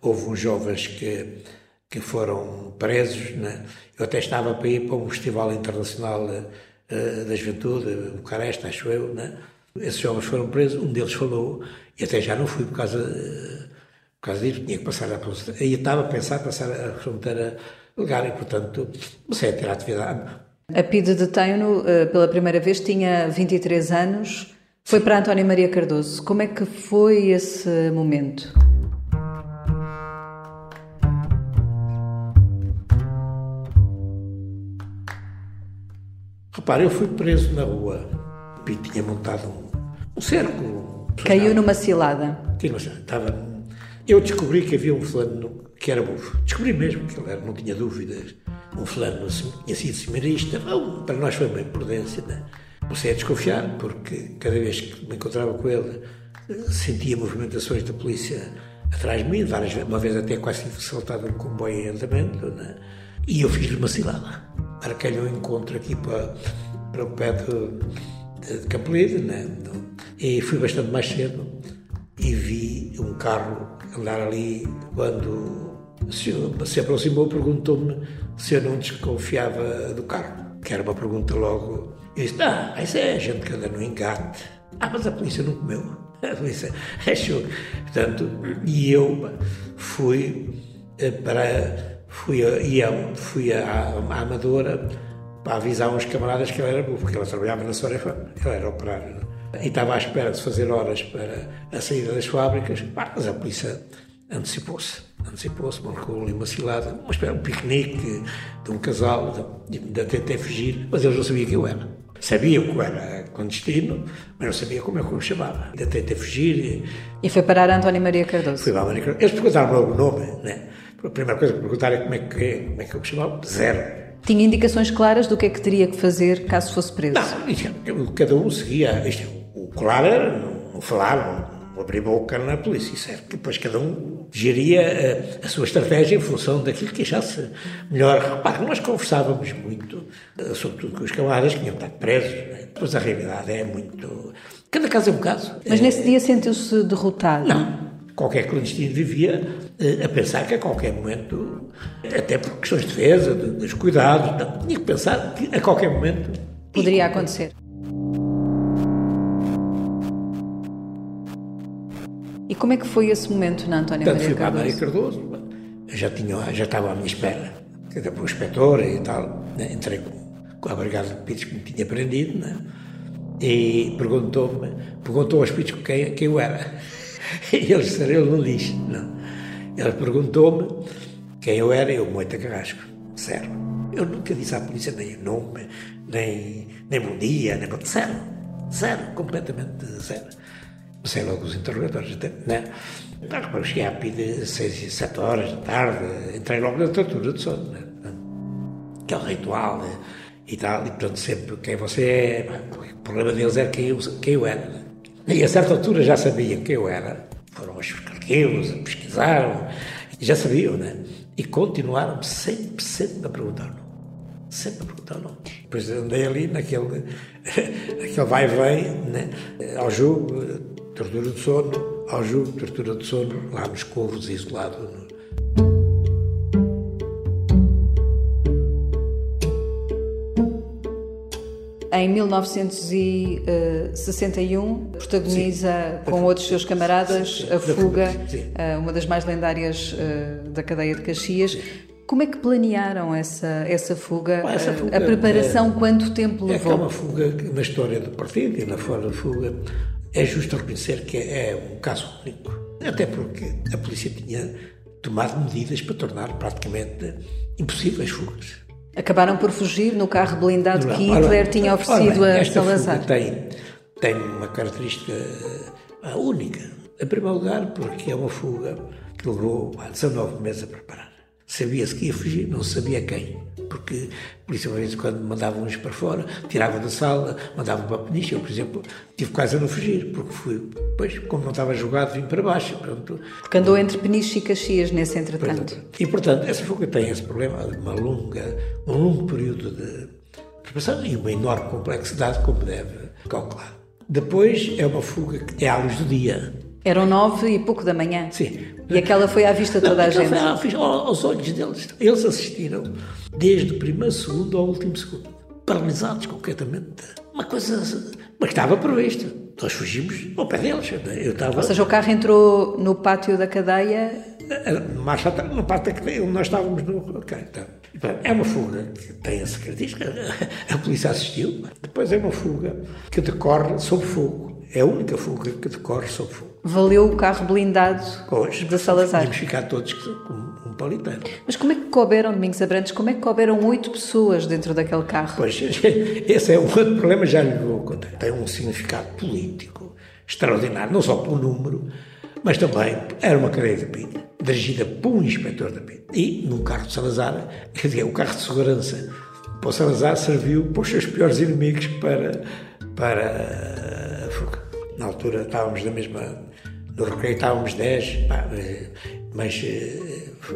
houve 0.07 0.29
uns 0.29 0.39
jovens 0.39 0.87
que, 0.87 1.39
que 1.91 2.01
foram 2.01 2.75
presos, 2.79 3.31
né? 3.33 3.65
eu 3.99 4.05
até 4.05 4.19
estava 4.19 4.55
para 4.55 4.69
ir 4.69 4.87
para 4.87 4.97
um 4.97 5.09
festival 5.09 5.53
internacional 5.53 6.25
uh, 6.25 7.25
da 7.25 7.35
juventude, 7.35 7.95
Bucareste, 8.17 8.67
acho 8.67 8.89
eu, 8.89 9.15
né? 9.15 9.37
esses 9.79 10.01
jovens 10.01 10.25
foram 10.25 10.49
presos, 10.49 10.83
um 10.83 10.93
deles 10.93 11.13
falou, 11.13 11.63
e 11.99 12.05
até 12.05 12.21
já 12.21 12.37
não 12.37 12.47
fui 12.47 12.65
por 12.65 12.77
causa... 12.77 12.99
Uh, 12.99 13.77
por 14.19 14.33
causa 14.33 14.41
disso, 14.45 14.65
tinha 14.65 14.79
que 14.79 14.85
passar 14.85 15.13
a 15.13 15.19
fronteira. 15.21 15.61
Aí 15.61 15.75
estava 15.75 16.01
a 16.01 16.05
pensar 16.05 16.41
passar 16.41 16.69
a 16.69 16.95
fronteira 16.95 17.59
legal 17.97 18.27
e, 18.27 18.33
portanto, 18.33 18.89
comecei 19.25 19.51
a 19.51 19.53
ter 19.53 19.69
atividade. 19.69 20.37
A 20.75 20.83
PIDE 20.83 21.15
detém-no 21.15 21.85
pela 22.11 22.27
primeira 22.27 22.59
vez, 22.59 22.81
tinha 22.81 23.29
23 23.29 23.93
anos, 23.93 24.53
foi 24.85 25.01
para 25.01 25.19
António 25.19 25.45
Maria 25.45 25.69
Cardoso. 25.69 26.25
Como 26.25 26.43
é 26.43 26.49
que 26.49 26.65
foi 26.65 27.29
esse 27.29 27.91
momento? 27.93 28.53
Repare, 36.57 36.85
eu 36.85 36.91
fui 36.91 37.07
preso 37.07 37.53
na 37.53 37.65
rua. 37.65 38.09
PIDE 38.65 38.91
tinha 38.91 39.05
montado 39.05 39.47
um, 39.47 39.71
um 40.17 40.21
cerco. 40.23 41.13
Caiu 41.23 41.55
numa 41.55 41.75
cilada. 41.75 42.39
Estava 43.01 43.47
eu 44.09 44.21
descobri 44.23 44.63
que 44.63 44.75
havia 44.75 44.95
um 44.95 45.03
fulano 45.03 45.65
que 45.79 45.91
era 45.91 46.01
bufo. 46.01 46.39
Descobri 46.45 46.73
mesmo 46.73 47.07
que 47.07 47.21
ele 47.21 47.31
era, 47.31 47.41
não 47.43 47.53
tinha 47.53 47.75
dúvidas. 47.75 48.35
Um 48.75 48.87
fulano 48.87 49.27
tinha 49.67 49.77
sido 49.77 49.95
seminarista. 49.95 50.59
Para 51.05 51.17
nós 51.17 51.35
foi 51.35 51.49
uma 51.49 51.61
imprudência, 51.61 52.23
né? 52.27 52.43
Comecei 52.81 53.11
a 53.11 53.15
desconfiar, 53.15 53.77
porque 53.79 54.37
cada 54.41 54.59
vez 54.59 54.81
que 54.81 55.07
me 55.07 55.17
encontrava 55.17 55.53
com 55.53 55.69
ele, 55.69 56.01
sentia 56.71 57.19
movimentações 57.19 57.83
da 57.83 57.93
polícia 57.93 58.51
atrás 58.91 59.23
de 59.23 59.29
mim, 59.29 59.45
várias 59.45 59.75
uma 59.75 59.99
vez 59.99 60.17
até 60.17 60.39
quase 60.39 60.71
saltado 60.81 61.27
um 61.27 61.33
comboio 61.33 61.75
em 61.75 61.89
andamento, 61.89 62.47
né? 62.47 62.77
e 63.27 63.43
eu 63.43 63.49
fiz-lhe 63.51 63.77
uma 63.77 63.89
cilada. 63.89 64.46
Um 64.95 65.37
encontro 65.37 65.77
aqui 65.77 65.95
para, 65.97 66.35
para 66.93 67.05
o 67.05 67.11
pé 67.11 67.33
de, 67.33 68.59
de, 68.59 68.69
de 68.69 69.19
né? 69.19 69.49
e 70.19 70.41
fui 70.41 70.59
bastante 70.59 70.91
mais 70.91 71.07
cedo 71.07 71.47
e 72.19 72.35
vi 72.35 72.93
um 72.99 73.15
carro 73.15 73.79
andar 73.99 74.21
ali 74.21 74.67
quando 74.95 75.77
se, 76.11 76.33
se 76.65 76.81
aproximou, 76.81 77.29
perguntou-me 77.29 78.07
se 78.37 78.55
eu 78.55 78.63
não 78.63 78.79
desconfiava 78.79 79.93
do 79.95 80.03
carro, 80.05 80.59
que 80.63 80.73
era 80.73 80.83
uma 80.83 80.95
pergunta 80.95 81.35
logo. 81.35 81.95
Eu 82.17 82.25
disse: 82.25 82.43
Ah, 82.43 82.75
isso 82.83 82.99
é 82.99 83.19
gente 83.19 83.47
que 83.47 83.53
anda 83.55 83.69
no 83.69 83.83
engate. 83.83 84.45
Ah, 84.81 84.91
mas 84.91 85.07
a 85.07 85.11
polícia 85.11 85.43
não 85.43 85.55
comeu. 85.55 86.07
A 86.23 86.35
polícia 86.35 86.73
achou. 87.07 87.43
Portanto, 87.83 88.29
e 88.65 88.91
eu 88.91 89.31
fui 89.77 90.63
eh, 90.99 91.11
para. 91.11 91.96
Fui, 92.09 92.43
a, 92.43 93.15
fui 93.15 93.53
à, 93.53 93.65
à 93.65 94.21
Amadora 94.21 94.89
para 95.45 95.57
avisar 95.57 95.95
uns 95.95 96.05
camaradas 96.05 96.51
que 96.51 96.61
ela 96.61 96.71
era 96.71 96.83
boa, 96.83 96.99
porque 96.99 97.17
ela 97.17 97.27
trabalhava 97.27 97.63
na 97.63 97.73
Sorefa, 97.73 98.17
ela 98.45 98.55
era 98.55 98.69
operária 98.69 99.27
e 99.63 99.69
estava 99.69 99.95
à 99.95 99.99
espera 99.99 100.31
de 100.31 100.43
fazer 100.43 100.71
horas 100.71 101.03
para 101.03 101.49
a 101.73 101.81
saída 101.81 102.13
das 102.13 102.27
fábricas, 102.27 102.85
mas 102.95 103.27
a 103.27 103.33
polícia 103.33 103.81
antecipou-se. 104.31 105.03
Antecipou-se, 105.27 105.83
marcou 105.83 106.23
ali 106.23 106.33
uma 106.33 106.47
cilada, 106.47 106.95
uma 107.03 107.11
espera, 107.11 107.33
um 107.33 107.39
piquenique 107.39 108.23
de 108.65 108.71
um 108.71 108.79
casal, 108.79 109.65
de, 109.69 109.79
de 109.79 110.01
até 110.01 110.39
fugir, 110.39 110.89
mas 110.91 111.05
eles 111.05 111.17
não 111.17 111.25
sabiam 111.25 111.47
quem 111.47 111.55
eu 111.55 111.67
era. 111.67 111.89
Sabiam 112.21 112.63
que 112.65 112.71
eu 112.71 112.83
era 112.83 113.25
clandestino, 113.35 114.05
mas 114.39 114.47
não 114.47 114.53
sabia 114.53 114.81
como 114.81 114.99
é 114.99 115.03
que 115.03 115.09
eu 115.09 115.17
me 115.17 115.21
chamava. 115.21 115.73
De 115.75 115.83
até 115.83 116.15
fugir. 116.15 116.57
E, 116.57 116.85
e 117.23 117.29
foi 117.29 117.43
parar 117.43 117.69
a 117.71 117.77
António 117.77 118.01
Maria 118.01 118.25
Cardoso? 118.25 118.63
Fui 118.63 118.73
para 118.73 118.83
a 118.83 118.85
Maria 118.87 119.03
Cardoso. 119.03 119.25
Eles 119.25 119.35
perguntaram 119.35 119.91
o 119.91 119.95
nome, 119.95 120.27
né? 120.43 120.69
A 121.05 121.11
primeira 121.11 121.39
coisa 121.39 121.55
que 121.55 121.61
perguntaram 121.61 121.97
é 121.97 122.01
como 122.01 122.15
é 122.15 122.19
que, 122.19 122.55
como 122.69 122.83
é 122.83 122.85
que 122.85 122.95
eu 122.95 123.01
me 123.01 123.07
chamava. 123.07 123.41
Zero. 123.47 124.07
Tinha 124.25 124.45
indicações 124.45 124.91
claras 124.91 125.27
do 125.27 125.37
que 125.37 125.47
é 125.47 125.51
que 125.51 125.61
teria 125.61 125.87
que 125.87 125.97
fazer 125.97 126.47
caso 126.47 126.75
fosse 126.75 126.93
preso? 126.93 127.15
Não, 127.15 128.07
cada 128.07 128.35
um 128.35 128.51
seguia. 128.51 129.07
Isto, 129.07 129.29
o 129.55 129.69
claro 129.69 130.07
era 130.07 130.39
não 130.39 130.81
falar, 130.81 131.51
não 131.75 131.81
abrir 131.81 132.01
boca 132.01 132.39
na 132.39 132.57
polícia. 132.57 132.95
Isso 132.95 133.11
era 133.11 133.19
que 133.19 133.37
depois 133.37 133.59
cada 133.59 133.79
um 133.79 134.27
geria 134.33 135.39
a, 135.43 135.47
a, 135.47 135.49
sua 135.49 135.65
estratégia 135.65 136.17
em 136.17 136.21
função 136.21 136.63
daquilo 136.63 136.91
que 136.91 137.03
achasse 137.03 137.51
melhor. 137.91 138.19
Repare, 138.19 138.65
nós 138.65 138.81
conversávamos 138.81 139.53
muito, 139.53 140.05
sobretudo 140.55 140.97
com 140.97 141.05
os 141.05 141.13
camaradas 141.13 141.55
que 141.55 141.61
tinham 141.61 141.75
estado 141.75 141.93
presos. 141.93 142.33
Né? 142.33 142.69
Pois 142.75 142.95
a 142.95 142.99
realidade 142.99 143.53
é 143.53 143.65
muito. 143.65 144.33
Cada 144.71 144.89
caso 144.89 145.11
é 145.11 145.13
um 145.13 145.19
caso. 145.19 145.55
Mas 145.69 145.81
nesse 145.81 146.03
dia 146.03 146.19
sentiu-se 146.19 146.83
derrotado? 146.83 147.49
Não. 147.49 147.87
Qualquer 148.17 148.47
clandestino 148.49 148.95
vivia 148.95 149.43
eh, 149.45 149.66
a 150.05 150.09
pensar 150.09 150.47
que 150.47 150.55
a 150.55 150.59
qualquer 150.59 150.93
momento, 150.93 151.71
até 152.05 152.39
por 152.39 152.59
questões 152.59 152.83
de 152.83 152.89
defesa, 152.89 153.35
de, 153.35 153.51
dos 153.51 153.75
cuidados, 153.75 154.31
tinha 154.67 154.79
que 154.79 154.85
pensar 154.85 155.35
que 155.35 155.55
a 155.55 155.61
qualquer 155.61 155.91
momento. 155.91 156.31
Poderia 156.73 157.07
acontecer. 157.07 157.53
E 162.49 162.55
como 162.55 162.73
é 162.73 162.77
que 162.77 162.87
foi 162.87 163.11
esse 163.11 163.31
momento 163.31 163.69
na 163.69 163.81
Antónia 163.81 164.05
Portanto, 164.05 164.23
Maria 164.23 164.29
fui 164.29 164.35
para 164.35 164.47
a 164.47 164.51
Maria 164.51 164.77
Cardoso? 164.77 165.21
Cardoso, 165.21 165.49
já, 165.89 166.11
tinha, 166.11 166.55
já 166.55 166.65
estava 166.65 166.93
à 166.93 166.95
minha 166.95 167.07
espera, 167.07 167.53
era 167.95 168.13
para 168.13 168.23
o 168.23 168.25
inspetor 168.25 168.83
e 168.83 169.01
tal. 169.01 169.45
Né? 169.59 169.73
Entrei 169.73 169.99
com, 169.99 170.57
com 170.61 170.69
a 170.69 170.75
brigada 170.75 171.09
de 171.09 171.23
pitos 171.23 171.45
que 171.45 171.55
me 171.55 171.61
tinha 171.61 171.85
prendido, 171.85 172.39
né? 172.39 172.57
e 173.41 173.95
perguntou-me, 173.99 174.71
perguntou 175.03 175.41
aos 175.41 175.51
pitos 175.51 175.79
quem, 175.83 176.15
quem 176.15 176.29
eu 176.29 176.41
era. 176.41 176.75
E 177.53 177.73
eles 177.73 177.87
disseram, 177.87 178.21
ele 178.21 178.31
não 178.31 178.41
diz, 178.41 178.73
não. 178.89 179.17
Ele 179.77 179.93
perguntou-me 179.93 180.87
quem 181.41 181.59
eu 181.59 181.73
era 181.73 181.93
eu, 181.93 182.11
Moita 182.11 182.39
Carrasco, 182.39 182.81
zero. 183.19 183.47
Eu 183.93 184.07
nunca 184.07 184.35
disse 184.35 184.55
à 184.55 184.61
polícia 184.61 184.93
nem 184.93 185.17
o 185.17 185.23
nome, 185.23 185.69
nem, 186.09 186.69
nem 186.91 187.01
bom 187.01 187.17
dia, 187.19 187.57
nem 187.57 187.69
bom... 187.69 187.79
Zero, 187.85 188.15
zero, 188.73 189.03
completamente 189.15 189.85
zero. 190.01 190.27
Comecei 190.97 191.23
logo 191.23 191.45
os 191.45 191.55
interrogatórios, 191.55 192.19
né? 192.47 192.65
Claro, 193.29 193.49
quando 193.51 193.65
cheguei 193.65 193.87
a 193.87 193.93
pedir 193.93 194.47
seis 194.47 194.83
e 194.83 194.91
sete 194.91 195.21
horas 195.21 195.53
da 195.53 195.59
tarde, 195.59 196.37
entrei 196.37 196.61
logo 196.61 196.79
na 196.79 196.89
tortura 196.89 197.33
de 197.33 197.41
sono, 197.41 197.71
né? 197.71 197.81
Aquele 199.05 199.37
ritual 199.37 199.79
né? 199.79 199.97
e 200.49 200.57
tal, 200.57 200.87
e 200.87 200.91
portanto 200.91 201.19
sempre 201.19 201.57
quem 201.59 201.77
você 201.77 202.47
é, 202.49 202.61
o 202.93 202.97
problema 202.99 203.33
deles 203.33 203.57
era 203.57 203.71
quem 203.71 203.87
eu, 203.87 203.99
quem 204.21 204.35
eu 204.35 204.47
era, 204.47 204.69
né? 204.69 204.83
E 205.29 205.43
a 205.43 205.49
certa 205.49 205.75
altura 205.75 206.03
já 206.03 206.17
sabiam 206.17 206.63
quem 206.63 206.75
eu 206.75 206.89
era. 206.89 207.29
Foram 207.53 207.75
aos 207.75 207.87
carqueiros, 208.27 208.73
pesquisaram, 208.73 209.69
já 210.21 210.35
sabiam, 210.35 210.77
né? 210.77 210.97
E 211.37 211.45
continuaram 211.45 212.23
sempre, 212.23 212.83
sempre 212.83 213.27
a 213.27 213.31
perguntar 213.31 213.67
não. 213.67 213.87
Sempre 214.51 214.83
a 214.83 214.87
perguntar 214.87 215.19
não. 215.19 215.37
Depois 215.63 215.91
andei 215.91 216.27
ali 216.27 216.47
naquele, 216.49 217.05
naquele 217.99 218.27
vai 218.27 218.45
e 218.45 218.49
vem, 218.49 218.95
né? 219.11 219.31
Ao 219.77 219.91
jogo, 219.91 220.45
tortura 220.95 221.31
de 221.31 221.41
sono, 221.41 222.05
ao 222.09 222.25
jogo, 222.25 222.53
tortura 222.53 222.97
de 222.97 223.07
sono, 223.07 223.53
lá 223.53 223.67
nos 223.69 223.85
corros, 223.85 224.29
isolado. 224.29 224.79
No... 224.79 225.66
Em 231.97 232.09
1961, 232.11 234.91
protagoniza 234.91 236.03
sim. 236.05 236.11
com 236.11 236.25
outros 236.25 236.47
seus 236.47 236.63
camaradas 236.63 237.39
sim, 237.39 237.47
sim. 237.47 237.55
a 237.55 237.59
fuga, 237.59 238.11
uh, 238.11 238.81
uma 238.81 238.93
das 238.93 239.07
mais 239.07 239.25
lendárias 239.25 239.95
uh, 239.95 240.51
da 240.51 240.63
cadeia 240.63 240.95
de 240.95 241.01
Caxias. 241.01 241.57
Como 242.07 242.23
é 242.23 242.27
que 242.27 242.37
planearam 242.37 243.15
essa, 243.15 243.65
essa 243.67 243.97
fuga? 243.97 244.43
Bom, 244.43 244.51
essa 244.51 244.75
fuga 244.75 244.95
a 244.95 245.01
preparação, 245.01 245.71
é, 245.71 245.73
quanto 245.79 246.13
tempo 246.13 246.45
levou? 246.45 246.73
É, 246.73 246.75
é 246.75 246.79
uma 246.79 246.91
fuga 246.91 247.33
que, 247.33 247.45
na 247.45 247.63
história 247.63 247.99
do 247.99 248.11
partido 248.11 248.61
e 248.61 248.67
na 248.67 248.77
fora 248.77 249.09
da 249.09 249.15
fuga, 249.15 249.55
é 250.13 250.27
justo 250.27 250.57
reconhecer 250.57 251.07
que 251.07 251.17
é 251.17 251.59
um 251.73 251.79
caso 251.81 252.07
único. 252.23 252.53
Até 252.87 253.07
porque 253.07 253.55
a 253.73 253.79
polícia 253.79 254.11
tinha 254.11 254.55
tomado 255.03 255.41
medidas 255.41 255.81
para 255.81 255.95
tornar 255.95 256.35
praticamente 256.35 257.15
impossíveis 257.59 258.11
fugas. 258.11 258.66
Acabaram 258.97 259.37
por 259.37 259.51
fugir 259.51 259.93
no 259.93 260.09
carro 260.09 260.39
blindado 260.39 260.89
que 260.89 261.05
Hitler 261.05 261.41
ora, 261.41 261.47
tinha 261.47 261.75
oferecido 261.75 262.23
ora, 262.23 262.41
a 262.41 262.45
Salazar. 262.45 263.05
Tem, 263.05 263.49
tem 264.01 264.15
uma 264.15 264.49
característica 264.49 265.13
única. 266.17 266.61
Em 266.99 267.07
primeiro 267.07 267.39
lugar, 267.39 267.67
porque 267.75 268.11
é 268.11 268.15
uma 268.15 268.31
fuga 268.31 268.79
que 269.19 269.29
levou 269.29 269.73
19 269.93 270.43
meses 270.43 270.63
a 270.63 270.67
preparar. 270.67 271.16
Sabia-se 271.47 271.95
que 271.95 272.07
ia 272.07 272.15
fugir, 272.15 272.49
não 272.49 272.63
sabia 272.63 273.01
quem. 273.03 273.37
Porque 273.69 274.09
a 274.43 274.47
polícia, 274.47 274.71
uma 274.71 274.79
vez 274.79 274.95
quando 274.95 275.21
mandava 275.23 275.59
uns 275.59 275.77
para 275.77 275.93
fora, 275.93 276.25
tirava 276.49 276.79
da 276.79 276.89
sala, 276.89 277.37
mandava 277.57 277.83
para 277.85 277.97
a 277.97 277.99
peniche. 278.01 278.33
Eu, 278.33 278.41
por 278.41 278.51
exemplo, 278.51 278.83
tive 279.17 279.31
quase 279.33 279.57
a 279.57 279.61
não 279.61 279.69
fugir, 279.69 280.13
porque 280.13 280.33
fui, 280.33 280.71
depois, 280.75 281.19
como 281.21 281.45
não 281.45 281.51
estava 281.51 281.75
jogado, 281.75 282.15
vim 282.15 282.23
para 282.23 282.43
baixo. 282.43 282.77
Pronto. 282.79 283.21
Porque 283.41 283.59
andou 283.59 283.77
entre 283.77 283.99
peniche 283.99 284.39
e 284.39 284.43
Caxias 284.43 284.91
nesse 284.91 285.19
entretanto. 285.19 285.81
E, 285.99 286.07
portanto, 286.07 286.49
essa 286.49 286.65
fuga 286.65 286.87
tem 286.87 287.09
esse 287.09 287.23
problema 287.23 287.65
de 287.65 287.77
uma 287.77 287.93
longa, 287.93 288.57
um 288.87 288.93
longo 288.93 289.27
período 289.27 289.71
de 289.71 290.09
preparação 290.63 291.05
e 291.07 291.17
uma 291.17 291.33
enorme 291.33 291.71
complexidade, 291.71 292.45
como 292.45 292.59
deve 292.65 293.11
calcular. 293.29 293.77
Depois 294.09 294.75
é 294.79 294.87
uma 294.87 295.03
fuga 295.03 295.41
que 295.41 295.65
é 295.65 295.69
à 295.69 295.79
luz 295.79 295.97
do 295.97 296.05
dia. 296.05 296.53
Eram 296.85 297.07
nove 297.07 297.49
e 297.49 297.59
pouco 297.59 297.85
da 297.85 297.93
manhã. 297.93 298.29
Sim. 298.31 298.76
E 298.89 298.99
aquela 298.99 299.27
foi 299.27 299.45
à 299.45 299.53
vista 299.53 299.81
de 299.81 299.87
toda 299.87 300.05
a 300.05 300.11
gente. 300.11 300.29
Foi 300.61 300.75
aos 300.75 301.25
olhos 301.25 301.53
deles. 301.53 301.89
Eles 301.99 302.25
assistiram 302.25 302.85
desde 303.37 303.73
o 303.73 303.79
primeiro 303.79 304.13
segundo 304.13 304.57
ao 304.59 304.67
último 304.69 304.97
segundo. 304.97 305.29
Paralisados 305.65 306.27
completamente. 306.27 307.03
Uma 307.35 307.45
coisa. 307.45 307.83
Mas 308.39 308.51
estava 308.51 308.77
previsto. 308.77 309.27
Nós 309.61 309.73
fugimos 309.73 310.27
ao 310.37 310.47
pé 310.47 310.59
deles. 310.59 310.93
Eu 310.93 311.33
estava... 311.33 311.57
Ou 311.57 311.63
seja, 311.63 311.83
o 311.83 311.87
carro 311.87 312.11
entrou 312.11 312.79
no 312.79 312.95
pátio 312.95 313.37
da 313.37 313.47
cadeia. 313.47 314.37
Atrás, 314.45 315.53
no 315.53 315.65
pátio 315.65 315.93
da 315.93 315.99
cadeia, 315.99 316.23
onde 316.23 316.33
nós 316.33 316.47
estávamos 316.47 316.83
no. 316.85 317.19
Okay, 317.19 317.39
então. 317.51 317.65
É 318.23 318.31
uma 318.31 318.45
fuga 318.45 318.93
que 318.95 319.15
tem 319.15 319.41
essa 319.41 319.59
característica. 319.59 320.15
A 320.71 320.79
polícia 320.79 321.11
assistiu. 321.11 321.65
Depois 321.83 322.13
é 322.13 322.19
uma 322.19 322.31
fuga 322.31 322.77
que 323.11 323.21
decorre 323.21 323.79
sob 323.79 324.05
fogo. 324.05 324.63
É 324.73 324.81
a 324.81 324.85
única 324.85 325.17
fuga 325.17 325.51
que 325.51 325.69
decorre 325.69 326.07
sob 326.07 326.33
fogo. 326.33 326.46
Valeu 326.67 327.07
o 327.07 327.15
carro 327.15 327.47
blindado 327.47 328.05
pois, 328.29 328.57
de 328.57 328.77
Salazar. 328.77 329.21
Tínhamos 329.21 329.37
ficar 329.39 329.63
todos 329.63 329.93
com 329.93 330.33
um 330.69 330.75
paliteiro. 330.75 331.21
Mas 331.47 331.55
como 331.55 331.71
é 331.71 331.77
que 331.77 331.83
couberam, 331.83 332.33
Domingos 332.33 332.61
Abrantes, 332.61 332.91
como 332.91 333.09
é 333.09 333.15
que 333.15 333.21
couberam 333.21 333.65
oito 333.67 333.89
pessoas 333.93 334.49
dentro 334.49 334.75
daquele 334.75 335.05
carro? 335.05 335.33
Pois, 335.37 335.63
esse 335.63 336.53
é 336.53 336.59
um 336.59 336.65
outro 336.65 336.97
problema, 336.97 337.25
já 337.25 337.41
lhe 337.41 337.55
vou 337.55 337.85
contar. 337.85 338.09
Tem 338.19 338.33
um 338.33 338.49
significado 338.49 339.07
político 339.17 339.95
extraordinário, 340.27 340.93
não 340.93 341.01
só 341.01 341.15
pelo 341.19 341.39
número, 341.39 341.87
mas 342.43 342.59
também 342.59 342.99
era 343.23 343.39
uma 343.39 343.51
cadeia 343.51 343.77
de 343.77 343.87
pilha, 343.87 344.25
dirigida 344.43 344.85
por 344.85 345.13
um 345.13 345.23
inspetor 345.23 345.71
da 345.71 345.81
pilha. 345.81 346.03
E 346.13 346.49
num 346.49 346.65
carro 346.65 346.89
de 346.89 346.93
Salazar, 346.93 347.47
quer 347.75 347.87
dizer, 347.87 348.03
o 348.03 348.11
carro 348.11 348.35
de 348.35 348.43
segurança 348.43 349.15
para 349.61 349.71
o 349.71 349.73
Salazar 349.73 350.17
serviu 350.17 350.65
para 350.65 350.81
os 350.83 350.89
seus 350.89 351.07
piores 351.07 351.39
inimigos 351.39 351.87
para, 352.01 352.43
para 352.97 354.27
a 354.27 354.31
fuga. 354.33 354.67
Na 354.99 355.05
altura 355.07 355.43
estávamos 355.43 355.85
na 355.85 355.93
mesma 355.93 356.46
no 356.97 357.05
recreio 357.05 357.35
estávamos 357.35 357.75
10, 357.75 358.27
pá, 358.27 358.49
mas 359.35 359.63
eh, 359.65 359.99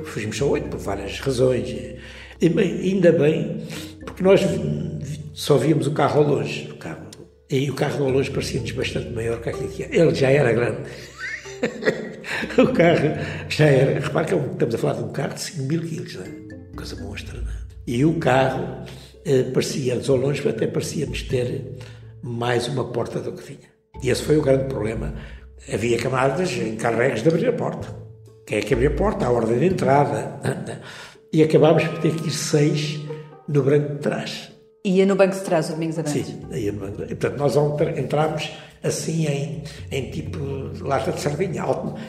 fugimos 0.05 0.37
só 0.37 0.48
8 0.48 0.68
por 0.68 0.79
várias 0.79 1.20
razões. 1.20 1.68
E 1.68 2.46
ainda 2.59 3.12
bem, 3.12 3.66
porque 4.05 4.22
nós 4.22 4.40
só 5.35 5.59
víamos 5.59 5.87
o 5.87 5.92
carro 5.92 6.22
ao 6.22 6.29
longe. 6.29 6.70
O 6.70 6.76
carro, 6.76 7.07
e 7.50 7.70
o 7.70 7.74
carro 7.74 8.05
ao 8.05 8.11
longe 8.11 8.31
parecia-nos 8.31 8.70
bastante 8.72 9.11
maior 9.11 9.40
que 9.40 9.50
aquele 9.50 9.68
que 9.68 9.83
era. 9.83 9.96
Ele 9.96 10.14
já 10.14 10.31
era 10.31 10.53
grande. 10.53 10.79
o 12.59 12.72
carro 12.72 13.11
já 13.48 13.66
era. 13.66 14.00
Repare 14.00 14.26
que 14.26 14.35
é 14.35 14.38
estamos 14.38 14.74
a 14.74 14.79
falar 14.79 14.94
de 14.94 15.03
um 15.03 15.12
carro 15.12 15.35
de 15.35 15.40
5 15.40 15.62
mil 15.64 15.83
quilos, 15.83 16.14
não 16.14 16.24
é? 16.24 16.40
coisa 16.74 16.96
monstra. 16.96 17.38
É? 17.38 17.42
E 17.87 18.05
o 18.05 18.14
carro 18.18 18.85
eh, 19.26 19.42
parecia-nos 19.42 20.09
ao 20.09 20.16
longe, 20.16 20.48
até 20.48 20.66
parecia-nos 20.66 21.22
ter 21.22 21.76
mais 22.22 22.66
uma 22.68 22.90
porta 22.90 23.20
do 23.20 23.33
que 23.33 23.42
tinha. 23.42 23.70
E 24.03 24.09
esse 24.09 24.22
foi 24.22 24.38
o 24.38 24.42
grande 24.42 24.64
problema 24.64 25.14
havia 25.73 25.99
camadas 25.99 26.53
encarregues 26.53 27.23
de 27.23 27.29
abrir 27.29 27.49
a 27.49 27.53
porta. 27.53 27.88
Quem 28.46 28.59
é 28.59 28.61
que 28.61 28.75
abria 28.75 28.88
a 28.88 28.94
porta? 28.94 29.27
A 29.27 29.31
ordem 29.31 29.59
de 29.59 29.66
entrada. 29.66 30.40
E 31.33 31.42
acabámos 31.42 31.85
por 31.85 31.99
ter 31.99 32.14
que 32.14 32.29
ir 32.29 32.33
seis 32.33 33.01
no 33.49 33.62
banco 33.62 33.94
de 33.94 33.99
trás. 34.01 34.51
Ia 34.85 35.05
no 35.07 35.14
banco 35.14 35.35
de 35.35 35.42
trás 35.42 35.68
o 35.68 35.73
Domingos 35.73 35.99
Abrantes? 35.99 36.27
Sim, 36.27 36.46
ia 36.53 36.73
no 36.73 36.81
banco 36.81 36.92
de 36.92 36.96
trás. 36.96 37.11
Portanto, 37.11 37.38
nós 37.38 37.99
entrámos 37.99 38.51
assim 38.83 39.27
em, 39.27 39.62
em 39.90 40.11
tipo 40.11 40.38
lata 40.81 41.12
de 41.12 41.20
sardinha, 41.20 41.64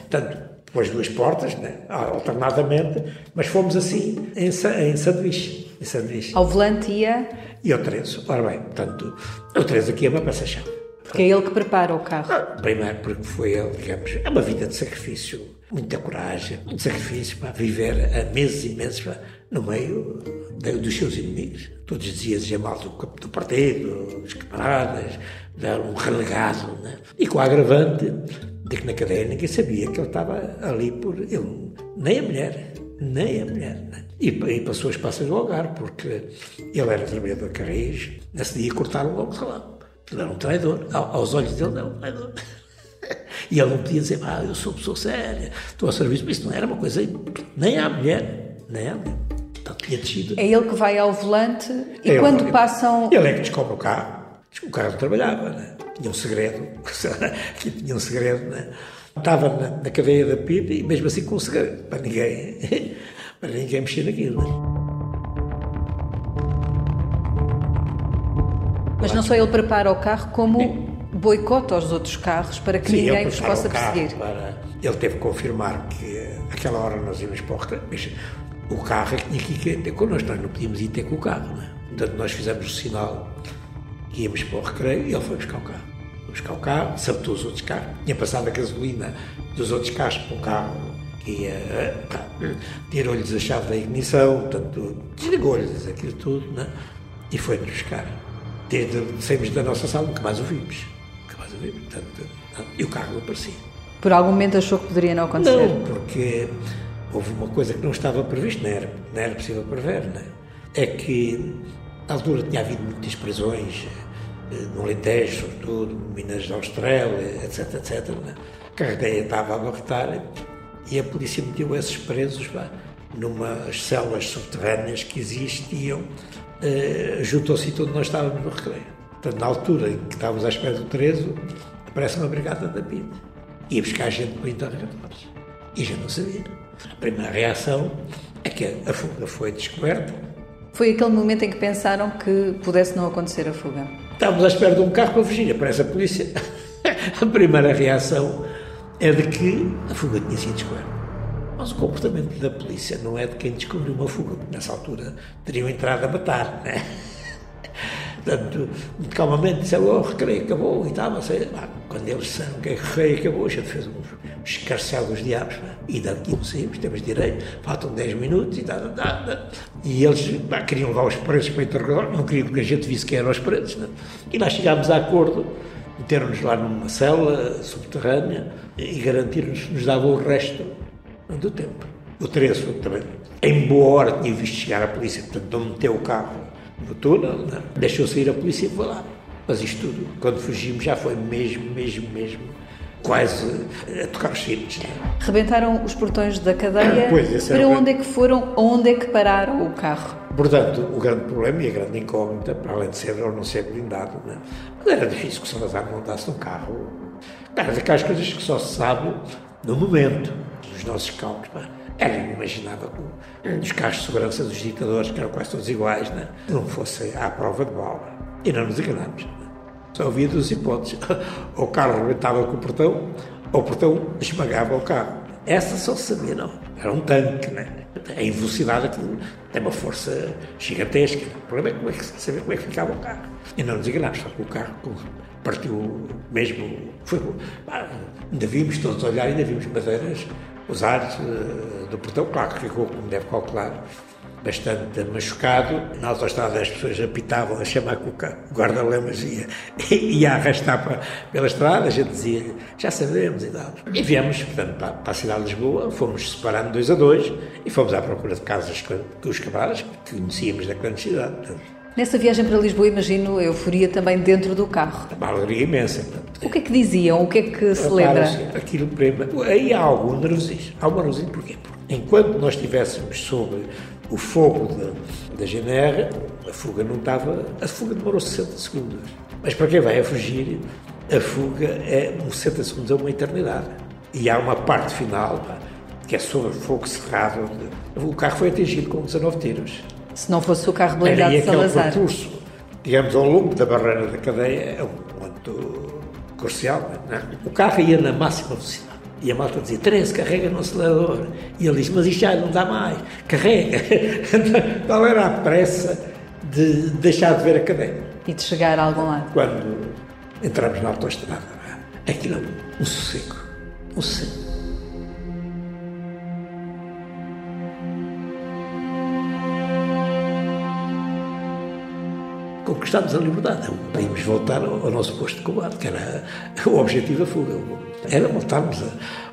tanto 0.08 0.52
com 0.72 0.80
as 0.80 0.88
duas 0.88 1.08
portas, 1.08 1.54
né, 1.56 1.82
alternadamente, 1.88 3.04
mas 3.34 3.46
fomos 3.46 3.76
assim 3.76 4.30
em, 4.34 4.46
em 4.48 4.96
sanduíche. 4.96 5.70
Em 5.80 5.84
sanduíche. 5.84 6.32
Ao 6.34 6.46
volante 6.46 6.90
ia? 6.90 7.28
E 7.62 7.72
ao 7.72 7.78
Terezo. 7.80 8.24
Ora 8.26 8.42
bem, 8.42 8.60
portanto, 8.60 9.14
o 9.54 9.64
Terezo 9.64 9.92
aqui 9.92 10.06
é 10.06 10.08
uma 10.08 10.22
peça-chave. 10.22 10.81
Porque 11.04 11.22
é 11.22 11.28
ele 11.28 11.42
que 11.42 11.50
prepara 11.50 11.94
o 11.94 12.00
carro. 12.00 12.32
Ah, 12.32 12.40
primeiro 12.60 12.98
porque 12.98 13.22
foi 13.22 13.52
ele, 13.52 13.70
digamos, 13.70 14.10
é 14.24 14.28
uma 14.28 14.42
vida 14.42 14.66
de 14.66 14.74
sacrifício, 14.74 15.40
muita 15.70 15.98
coragem, 15.98 16.58
muito 16.64 16.82
sacrifício 16.82 17.36
para 17.38 17.52
viver 17.52 17.94
há 18.14 18.32
meses 18.32 18.64
e 18.64 18.74
meses 18.74 19.04
no 19.50 19.62
meio 19.62 20.22
dos 20.80 20.96
seus 20.96 21.16
inimigos. 21.16 21.70
Todos 21.86 22.06
os 22.06 22.20
dias 22.20 22.44
dizer 22.44 22.58
mal 22.58 22.78
do, 22.78 22.88
do 22.88 23.28
partido, 23.28 24.20
dos 24.22 24.34
camaradas, 24.34 25.18
um 25.84 25.94
relegado, 25.94 26.80
né? 26.82 26.98
e 27.18 27.26
com 27.26 27.38
a 27.38 27.44
agravante 27.44 28.10
de 28.68 28.76
que 28.76 28.86
na 28.86 28.94
cadeia 28.94 29.26
ninguém 29.26 29.48
sabia 29.48 29.90
que 29.90 30.00
ele 30.00 30.06
estava 30.06 30.56
ali 30.62 30.90
por 30.90 31.18
ele, 31.18 31.74
nem 31.96 32.20
a 32.20 32.22
mulher, 32.22 32.72
nem 33.00 33.42
a 33.42 33.44
mulher. 33.44 33.76
Né? 33.90 34.04
E, 34.18 34.28
e 34.28 34.60
passou 34.60 34.88
as 34.88 34.96
passas 34.96 35.26
do 35.26 35.34
lugar, 35.34 35.74
porque 35.74 36.28
ele 36.58 36.80
era 36.80 37.02
trabalhador 37.02 37.48
de 37.48 37.58
Carris, 37.58 38.12
nesse 38.32 38.58
dia 38.58 38.72
cortaram 38.72 39.14
logo 39.14 39.32
o 39.32 39.34
salário 39.34 39.72
Ele 40.10 40.20
era 40.20 40.30
um 40.30 40.36
traidor. 40.36 40.86
Aos 40.92 41.34
olhos 41.34 41.52
dele, 41.52 41.78
era 41.78 41.86
um 41.86 41.98
traidor. 41.98 42.32
E 43.50 43.60
ele 43.60 43.70
não 43.70 43.78
podia 43.78 44.00
dizer, 44.00 44.20
ah, 44.22 44.42
eu 44.46 44.54
sou 44.54 44.72
pessoa 44.72 44.96
séria, 44.96 45.50
estou 45.66 45.88
a 45.88 45.92
serviço. 45.92 46.28
Isso 46.30 46.46
não 46.46 46.52
era 46.52 46.66
uma 46.66 46.76
coisa, 46.76 47.02
nem 47.56 47.78
à 47.78 47.88
mulher, 47.88 48.56
nem 48.68 48.88
à 48.88 48.94
mulher. 48.94 49.16
Então, 49.60 49.74
tinha 49.74 49.98
descido. 49.98 50.34
É 50.38 50.46
ele 50.46 50.68
que 50.68 50.74
vai 50.74 50.98
ao 50.98 51.12
volante 51.12 51.72
e 52.04 52.10
é 52.10 52.18
quando 52.18 52.42
ele, 52.42 52.52
passam. 52.52 53.10
Ele 53.12 53.28
é 53.28 53.32
que 53.34 53.40
descobre 53.40 53.74
o 53.74 53.76
carro. 53.76 54.22
O 54.62 54.70
carro 54.70 54.90
não 54.90 54.98
trabalhava, 54.98 55.50
né? 55.50 55.76
tinha 55.94 56.10
um 56.10 56.14
segredo. 56.14 56.66
tinha 57.58 57.94
um 57.94 58.00
segredo, 58.00 58.50
né? 58.50 58.70
Estava 59.16 59.48
na, 59.48 59.70
na 59.76 59.90
cadeia 59.90 60.26
da 60.26 60.36
PIB 60.36 60.80
e 60.80 60.82
mesmo 60.82 61.06
assim 61.06 61.24
com 61.24 61.36
um 61.36 61.38
segredo, 61.38 61.84
para 61.84 62.00
ninguém, 62.00 62.58
para 63.40 63.50
ninguém 63.50 63.80
mexer 63.82 64.04
naquilo. 64.04 64.42
Né? 64.42 64.81
Mas 69.02 69.12
não 69.12 69.22
só 69.22 69.34
ele 69.34 69.48
prepara 69.48 69.90
o 69.90 69.96
carro, 69.96 70.30
como 70.30 70.58
boicota 71.12 71.74
aos 71.74 71.92
outros 71.92 72.16
carros 72.16 72.58
para 72.58 72.78
que 72.78 72.90
Sim, 72.90 73.02
ninguém 73.02 73.26
os 73.26 73.40
possa 73.40 73.68
perseguir. 73.68 74.16
Para... 74.16 74.56
Ele 74.82 74.96
teve 74.96 75.14
que 75.14 75.20
confirmar 75.20 75.86
que 75.88 76.38
aquela 76.50 76.78
hora 76.78 76.96
nós 77.00 77.20
íamos 77.20 77.40
para 77.40 77.56
o 77.56 77.58
mas 77.90 78.08
o 78.70 78.76
carro 78.78 79.14
é 79.14 79.18
que 79.18 79.28
tinha 79.28 79.58
que 79.58 79.70
ir 79.70 79.82
ter 79.82 79.92
connosco, 79.92 80.28
nós 80.28 80.40
não 80.40 80.48
podíamos 80.48 80.80
ir 80.80 80.88
ter 80.88 81.04
com 81.04 81.16
o 81.16 81.18
carro. 81.18 81.54
Não 81.54 81.62
é? 81.62 81.66
Portanto, 81.88 82.16
nós 82.16 82.32
fizemos 82.32 82.66
o 82.66 82.70
sinal 82.70 83.30
que 84.10 84.22
íamos 84.22 84.42
para 84.44 84.58
o 84.58 84.62
recreio 84.62 85.06
e 85.08 85.14
ele 85.14 85.24
foi 85.24 85.36
buscar 85.36 85.58
o 85.58 85.60
carro. 85.60 85.84
Foi 86.24 86.30
buscar 86.30 86.52
o 86.52 86.56
carro, 86.56 86.98
sabotou 86.98 87.34
os 87.34 87.44
outros 87.44 87.62
carros, 87.62 87.88
tinha 88.04 88.14
passado 88.14 88.48
a 88.48 88.50
gasolina 88.50 89.14
dos 89.56 89.70
outros 89.70 89.90
carros 89.90 90.18
para 90.18 90.36
o 90.36 90.40
carro 90.40 90.92
que 91.20 91.30
ia, 91.30 91.94
tirou-lhes 92.90 93.32
a 93.32 93.38
chave 93.38 93.68
da 93.68 93.76
ignição, 93.76 94.40
portanto, 94.40 94.96
desligou-lhes 95.16 95.86
aquilo 95.86 96.12
tudo, 96.14 96.50
né? 96.52 96.66
e 97.30 97.38
foi-nos 97.38 97.70
buscar. 97.70 98.06
Desde 98.72 99.04
saímos 99.20 99.50
da 99.50 99.62
nossa 99.62 99.86
sala, 99.86 100.06
nunca 100.06 100.22
mais 100.22 100.38
ouvimos. 100.40 100.86
Nunca 101.20 101.36
mais 101.36 101.52
ouvimos, 101.52 101.82
portanto, 101.82 102.26
e 102.78 102.82
o 102.82 102.88
carro 102.88 103.12
não 103.12 103.18
aparecia. 103.18 103.52
Por 104.00 104.12
algum 104.14 104.30
momento 104.30 104.56
achou 104.56 104.78
que 104.78 104.86
poderia 104.86 105.14
não 105.14 105.24
acontecer? 105.24 105.68
Não, 105.68 105.84
porque 105.84 106.48
houve 107.12 107.30
uma 107.32 107.48
coisa 107.48 107.74
que 107.74 107.80
não 107.80 107.90
estava 107.90 108.24
prevista, 108.24 108.66
não 108.66 108.74
era, 108.74 108.90
não 109.12 109.20
era 109.20 109.34
possível 109.34 109.62
prever, 109.64 110.06
não 110.06 110.20
é? 110.22 110.24
é 110.74 110.86
que 110.86 111.54
na 112.08 112.14
altura 112.14 112.42
tinha 112.44 112.62
havido 112.62 112.82
muitas 112.82 113.14
prisões, 113.14 113.86
eh, 114.50 114.54
no 114.74 114.84
Alentejo, 114.84 115.42
sobretudo, 115.42 115.94
Minas 116.14 116.44
de 116.44 116.52
Austrália, 116.54 117.44
etc, 117.44 117.74
etc. 117.74 118.08
Né? 118.24 118.34
A 118.72 118.74
carreira 118.74 119.06
estava 119.18 119.52
a 119.52 119.56
abarrotar 119.56 120.18
e 120.90 120.98
a 120.98 121.04
polícia 121.04 121.44
meteu 121.44 121.76
esses 121.76 121.98
presos 121.98 122.46
pá, 122.46 122.70
numas 123.14 123.82
celas 123.82 124.28
subterrâneas 124.28 125.04
que 125.04 125.20
existiam 125.20 126.02
eh, 126.62 127.18
junto 127.22 127.52
ao 127.52 127.58
sítio 127.58 127.84
onde 127.84 127.94
nós 127.94 128.06
estávamos 128.06 128.42
no 128.42 128.50
recreio. 128.50 128.86
Portanto, 129.10 129.40
na 129.40 129.46
altura 129.46 129.88
em 129.88 129.98
que 129.98 130.14
estávamos 130.14 130.44
à 130.44 130.48
espera 130.48 130.74
do 130.74 130.84
Terezo, 130.84 131.34
aparece 131.86 132.18
uma 132.18 132.28
brigada 132.28 132.68
da 132.68 132.82
PID. 132.82 133.06
Ia 133.70 133.82
buscar 133.82 134.10
gente 134.10 134.38
para 134.38 134.50
interrogatórios. 134.50 135.28
E 135.76 135.84
já 135.84 135.96
não 135.96 136.08
sabia. 136.08 136.44
A 136.90 136.96
primeira 136.96 137.30
reação 137.30 137.90
é 138.44 138.48
que 138.48 138.76
a 138.86 138.92
fuga 138.92 139.26
foi 139.26 139.52
descoberta. 139.52 140.12
Foi 140.72 140.92
aquele 140.92 141.10
momento 141.10 141.44
em 141.44 141.50
que 141.50 141.58
pensaram 141.58 142.10
que 142.10 142.54
pudesse 142.62 142.96
não 142.96 143.06
acontecer 143.06 143.48
a 143.48 143.52
fuga? 143.52 143.86
Estávamos 144.12 144.44
à 144.44 144.48
espera 144.48 144.74
de 144.74 144.80
um 144.80 144.90
carro 144.90 145.14
para 145.14 145.24
fugir, 145.24 145.50
aparece 145.50 145.82
a 145.82 145.84
polícia. 145.84 146.32
a 147.20 147.26
primeira 147.26 147.72
reação 147.72 148.44
é 148.98 149.12
de 149.12 149.28
que 149.28 149.70
a 149.90 149.94
fuga 149.94 150.20
tinha 150.20 150.36
sido 150.36 150.54
descoberta. 150.54 151.01
Mas 151.62 151.70
o 151.70 151.76
comportamento 151.76 152.40
da 152.40 152.50
polícia 152.50 152.98
não 153.04 153.16
é 153.16 153.24
de 153.24 153.36
quem 153.36 153.52
descobriu 153.52 153.94
uma 153.94 154.08
fuga, 154.08 154.34
porque 154.34 154.52
nessa 154.52 154.72
altura 154.72 155.14
teriam 155.44 155.68
entrado 155.68 156.02
a 156.02 156.08
matar, 156.08 156.60
né? 156.64 156.84
Portanto, 158.16 158.68
muito 158.98 159.14
calmamente 159.14 159.60
disseram, 159.60 159.86
oh, 159.86 160.00
recreio 160.00 160.42
acabou 160.42 160.84
e 160.84 160.90
tal, 160.90 161.12
mas 161.12 161.30
quando 161.88 162.08
eles 162.08 162.24
disseram 162.24 162.54
que 162.54 162.68
o 162.70 162.72
recreio 162.74 163.18
acabou, 163.20 163.46
a 163.46 163.48
gente 163.48 163.68
fez 163.68 163.86
um 163.86 163.92
escarcel 164.44 165.06
dos 165.06 165.22
diabos, 165.22 165.54
e 165.86 166.00
daqui 166.00 166.36
saímos, 166.42 166.78
temos 166.78 167.00
direito, 167.00 167.44
faltam 167.62 167.94
10 167.94 168.14
minutos 168.14 168.58
e 168.58 168.62
tal, 168.62 168.80
tal. 168.88 169.38
E 169.84 170.04
eles 170.04 170.40
queriam 170.66 170.88
levar 170.88 171.06
os 171.06 171.14
presos 171.14 171.50
para 171.50 171.62
interrogar, 171.62 172.10
não 172.10 172.24
queriam 172.24 172.48
que 172.48 172.58
a 172.58 172.64
gente 172.64 172.88
visse 172.88 173.06
quem 173.06 173.18
eram 173.18 173.30
os 173.30 173.38
presos, 173.38 173.76
né? 173.76 173.86
E 174.32 174.36
nós 174.36 174.52
chegámos 174.52 174.90
a 174.90 174.96
acordo, 174.96 175.46
meteram-nos 175.96 176.40
lá 176.42 176.56
numa 176.56 176.88
cela 176.88 177.62
subterrânea 177.62 178.52
e 178.76 178.98
garantiram-nos 178.98 179.60
que 179.60 179.74
nos 179.74 179.84
davam 179.84 180.10
o 180.10 180.16
resto 180.16 180.82
do 181.36 181.50
tempo. 181.50 181.86
O 182.20 182.28
Tereso 182.28 182.72
também, 182.74 183.02
em 183.42 183.66
boa 183.66 183.86
hora, 183.88 184.12
tinha 184.20 184.32
visto 184.34 184.54
chegar 184.54 184.82
a 184.82 184.86
polícia, 184.86 185.22
portanto 185.22 185.58
não 185.58 185.70
meteu 185.70 185.94
o 185.94 186.00
carro 186.00 186.40
no 186.86 186.94
túnel, 186.94 187.46
deixou 187.76 188.06
sair 188.06 188.30
a 188.30 188.32
polícia 188.32 188.66
e 188.66 188.70
foi 188.70 188.86
lá. 188.86 189.04
Mas 189.46 189.60
isto 189.60 189.80
tudo, 189.80 190.06
quando 190.20 190.38
fugimos, 190.38 190.84
já 190.84 190.94
foi 190.94 191.16
mesmo, 191.16 191.70
mesmo, 191.74 192.08
mesmo 192.10 192.42
quase 193.02 193.66
a 194.02 194.06
tocar 194.06 194.32
os 194.32 194.42
sinos. 194.42 194.78
Rebentaram 195.18 195.84
os 195.84 195.94
portões 195.94 196.38
da 196.38 196.54
cadeia. 196.54 197.08
Pois, 197.10 197.48
para 197.48 197.68
onde 197.68 197.90
é 197.90 197.94
que 197.94 198.04
foram? 198.04 198.54
Onde 198.56 198.90
é 198.90 198.94
que 198.94 199.06
pararam 199.08 199.66
o 199.66 199.70
carro? 199.70 200.16
Portanto, 200.36 200.88
o 200.94 201.00
grande 201.00 201.24
problema 201.24 201.62
e 201.62 201.68
a 201.68 201.72
grande 201.72 201.98
incógnita, 201.98 202.54
para 202.54 202.72
além 202.72 202.90
de 202.90 202.96
ser 202.96 203.20
ou 203.20 203.32
não 203.32 203.44
ser 203.44 203.64
blindado, 203.64 204.12
né? 204.24 204.38
mas 204.78 204.94
era 204.94 205.06
difícil 205.06 205.42
que 205.42 205.46
o 205.46 205.50
Salazar 205.50 205.90
montasse 205.90 206.30
um 206.30 206.34
carro. 206.34 206.86
Era 207.54 207.72
daquelas 207.72 208.02
coisas 208.02 208.32
que 208.32 208.42
só 208.42 208.58
se 208.58 208.76
sabe 208.76 209.12
no 209.64 209.76
momento 209.76 210.32
dos 210.82 210.92
nossos 210.92 211.10
cálculos. 211.10 211.68
Era 211.98 212.14
inimaginável 212.14 212.90
que 213.42 213.48
dos 213.48 213.72
carros 213.72 213.98
de 213.98 214.06
segurança 214.06 214.44
dos 214.44 214.56
ditadores, 214.56 215.10
que 215.10 215.20
eram 215.20 215.30
quase 215.30 215.50
todos 215.50 215.68
iguais, 215.68 216.10
né? 216.10 216.28
não 216.48 216.66
fosse 216.66 217.12
à 217.16 217.30
prova 217.30 217.64
de 217.64 217.72
bala. 217.72 218.18
E 218.44 218.52
não 218.52 218.66
nos 218.66 218.78
enganamos. 218.78 219.24
Né? 219.24 219.32
Só 219.92 220.08
havia 220.08 220.28
duas 220.28 220.50
hipóteses. 220.50 220.98
Ou 221.56 221.64
o 221.64 221.68
carro 221.68 222.06
rebentava 222.06 222.44
com 222.44 222.54
o 222.54 222.58
portão, 222.58 223.10
ou 223.52 223.60
o 223.60 223.62
portão 223.62 224.06
esmagava 224.20 224.74
o 224.74 224.80
carro. 224.80 225.22
Essa 225.44 225.76
só 225.76 225.94
sabia, 225.94 226.34
não. 226.34 226.50
Era 226.78 226.92
um 226.92 227.00
tanque, 227.00 227.50
né? 227.50 227.68
Em 228.16 228.30
velocidade 228.30 228.86
aquilo 228.86 229.18
tem 229.52 229.60
uma 229.60 229.70
força 229.70 230.34
gigantesca. 230.58 231.26
O 231.26 231.40
problema 231.42 231.68
é 231.68 231.72
como 231.78 231.90
é 231.90 231.92
que 231.92 232.04
saber 232.04 232.40
como 232.40 232.52
é 232.54 232.56
que 232.56 232.62
ficava 232.62 232.92
o 232.92 232.96
carro. 232.96 233.22
E 233.56 233.62
não 233.62 233.76
nos 233.76 233.86
enganamos, 233.86 234.18
só 234.18 234.28
que 234.30 234.40
o 234.40 234.46
carro 234.46 234.74
partiu 235.44 236.08
mesmo. 236.30 236.78
Foi, 237.04 237.20
ainda 238.32 238.46
vimos 238.46 238.78
todos 238.78 239.04
olhar, 239.04 239.26
ainda 239.26 239.44
vimos 239.44 239.66
madeiras 239.66 240.26
usar 240.68 241.18
uh, 241.20 241.86
do 241.88 241.98
portão, 241.98 242.26
claro 242.26 242.54
que 242.54 242.60
ficou, 242.60 242.86
como 242.86 243.08
deve 243.08 243.26
calcular, 243.26 243.84
bastante 244.44 245.04
machucado. 245.04 245.80
Na 246.00 246.08
autostrada 246.08 246.60
as 246.60 246.68
pessoas 246.68 247.00
apitavam 247.00 247.58
a 247.60 247.64
chamar 247.64 247.96
o 247.96 248.12
guarda-lemas 248.54 249.22
ia, 249.22 249.46
ia 249.90 250.32
arrastar 250.34 250.82
para, 250.82 251.00
pela 251.30 251.46
estrada, 251.46 251.86
a 251.86 251.90
gente 251.90 252.10
dizia 252.10 252.54
já 252.76 252.90
sabemos 252.90 253.44
e 253.44 253.50
tal. 253.50 253.72
E 253.92 254.02
viemos, 254.02 254.42
portanto, 254.42 254.78
para, 254.78 254.92
para, 254.92 255.10
a 255.10 255.14
cidade 255.14 255.44
de 255.44 255.50
Lisboa, 255.50 255.90
fomos 255.90 256.32
separando 256.32 256.72
dois 256.72 256.90
a 256.90 256.94
dois 256.94 257.32
e 257.64 257.70
fomos 257.70 257.94
à 257.94 258.02
procura 258.02 258.34
de 258.34 258.40
casas 258.40 258.82
com 258.82 259.28
os 259.28 259.38
cavalos 259.38 259.84
que 260.04 260.16
conhecíamos 260.16 260.66
da 260.66 260.74
clandestinidade. 260.74 261.36
Portanto, 261.36 261.81
Nessa 261.94 262.16
viagem 262.16 262.42
para 262.46 262.56
Lisboa, 262.56 262.88
imagino 262.88 263.36
a 263.36 263.44
euforia 263.44 263.86
também 263.86 264.18
dentro 264.18 264.54
do 264.54 264.66
carro. 264.66 265.08
Uma 265.14 265.28
alegria 265.28 265.64
imensa. 265.64 266.02
O 266.42 266.48
que 266.48 266.58
é 266.58 266.60
que 266.62 266.72
diziam? 266.72 267.22
O 267.22 267.26
que 267.26 267.38
é 267.38 267.42
que 267.42 267.74
se 267.74 267.88
lembra? 267.90 268.24
Aquilo, 268.54 268.88
aí 269.42 269.74
há 269.74 269.80
algum 269.80 270.18
nervosismo. 270.18 270.74
Há 270.80 270.88
um 270.88 270.94
nervosismo 270.94 271.30
porquê? 271.30 271.56
Porque 271.62 271.94
enquanto 271.94 272.38
nós 272.38 272.54
estivéssemos 272.54 273.20
sob 273.20 273.66
o 274.08 274.16
fogo 274.16 274.72
da, 274.74 274.90
da 275.38 275.44
GNR, 275.44 276.08
a 276.48 276.52
fuga 276.52 276.82
não 276.82 276.96
estava. 276.96 277.44
A 277.60 277.68
fuga 277.68 277.94
demorou 277.94 278.20
60 278.20 278.56
segundos. 278.56 279.10
Mas 279.42 279.52
para 279.52 279.66
quem 279.66 279.80
vai 279.80 280.00
a 280.00 280.04
fugir, 280.04 280.60
a 281.14 281.20
fuga 281.20 281.66
é 281.66 282.16
um 282.26 282.30
60 282.30 282.64
segundos 282.64 282.90
é 282.90 282.94
uma 282.94 283.10
eternidade. 283.10 283.66
E 284.14 284.30
há 284.30 284.38
uma 284.38 284.56
parte 284.56 284.94
final 284.94 285.44
que 286.08 286.16
é 286.16 286.18
sobre 286.18 286.52
fogo 286.52 286.88
cerrado. 286.88 287.50
O 287.96 288.14
carro 288.14 288.38
foi 288.38 288.48
atingido 288.48 288.88
com 288.88 289.02
19 289.02 289.38
tiros. 289.38 289.82
Se 290.14 290.30
não 290.30 290.40
fosse 290.40 290.68
o 290.68 290.72
carro 290.72 290.98
blindado 290.98 291.32
de 291.32 291.42
Salazar. 291.42 291.84
percurso, 291.84 292.30
digamos, 292.82 293.14
ao 293.14 293.24
longo 293.24 293.54
da 293.54 293.64
barreira 293.64 294.06
da 294.06 294.18
cadeia, 294.18 294.76
é 294.78 294.82
um 294.82 294.88
ponto 294.88 296.02
crucial. 296.36 296.90
É? 297.10 297.20
O 297.44 297.50
carro 297.50 297.80
ia 297.80 298.00
na 298.00 298.12
máxima 298.12 298.48
velocidade. 298.50 298.92
E 299.22 299.30
a 299.30 299.34
malta 299.36 299.60
dizia, 299.60 299.78
Terence, 299.78 300.12
carrega 300.12 300.50
no 300.50 300.58
acelerador. 300.58 301.28
E 301.60 301.66
ele 301.66 301.76
disse, 301.76 301.92
mas 301.92 302.06
isto 302.06 302.20
já 302.20 302.34
não 302.34 302.50
dá 302.50 302.64
mais, 302.64 302.98
carrega. 303.28 303.78
Qual 304.86 305.06
era 305.06 305.26
a 305.26 305.30
pressa 305.40 306.12
de 306.50 306.90
deixar 306.90 307.38
de 307.38 307.44
ver 307.44 307.56
a 307.56 307.60
cadeia? 307.60 308.02
E 308.26 308.34
de 308.34 308.42
chegar 308.42 308.78
a 308.78 308.84
algum 308.84 309.06
lado. 309.06 309.32
Quando 309.32 309.92
entramos 310.42 310.82
na 310.82 310.88
autoestrada, 310.88 311.40
aquilo 312.08 312.34
é 312.34 312.82
um 312.82 312.84
sossego, 312.84 313.36
um 313.96 314.02
sossego. 314.02 314.51
conquistámos 322.74 323.14
a 323.14 323.18
liberdade. 323.18 323.70
Íamos 323.98 324.22
voltar 324.22 324.62
ao 324.62 324.90
nosso 324.90 325.16
posto 325.18 325.38
de 325.38 325.42
combate, 325.42 325.76
que 325.76 325.88
era 325.88 326.24
o 326.66 326.78
objetivo 326.78 327.20
da 327.20 327.26
fuga. 327.26 327.54
Era 328.10 328.28
voltarmos 328.28 328.82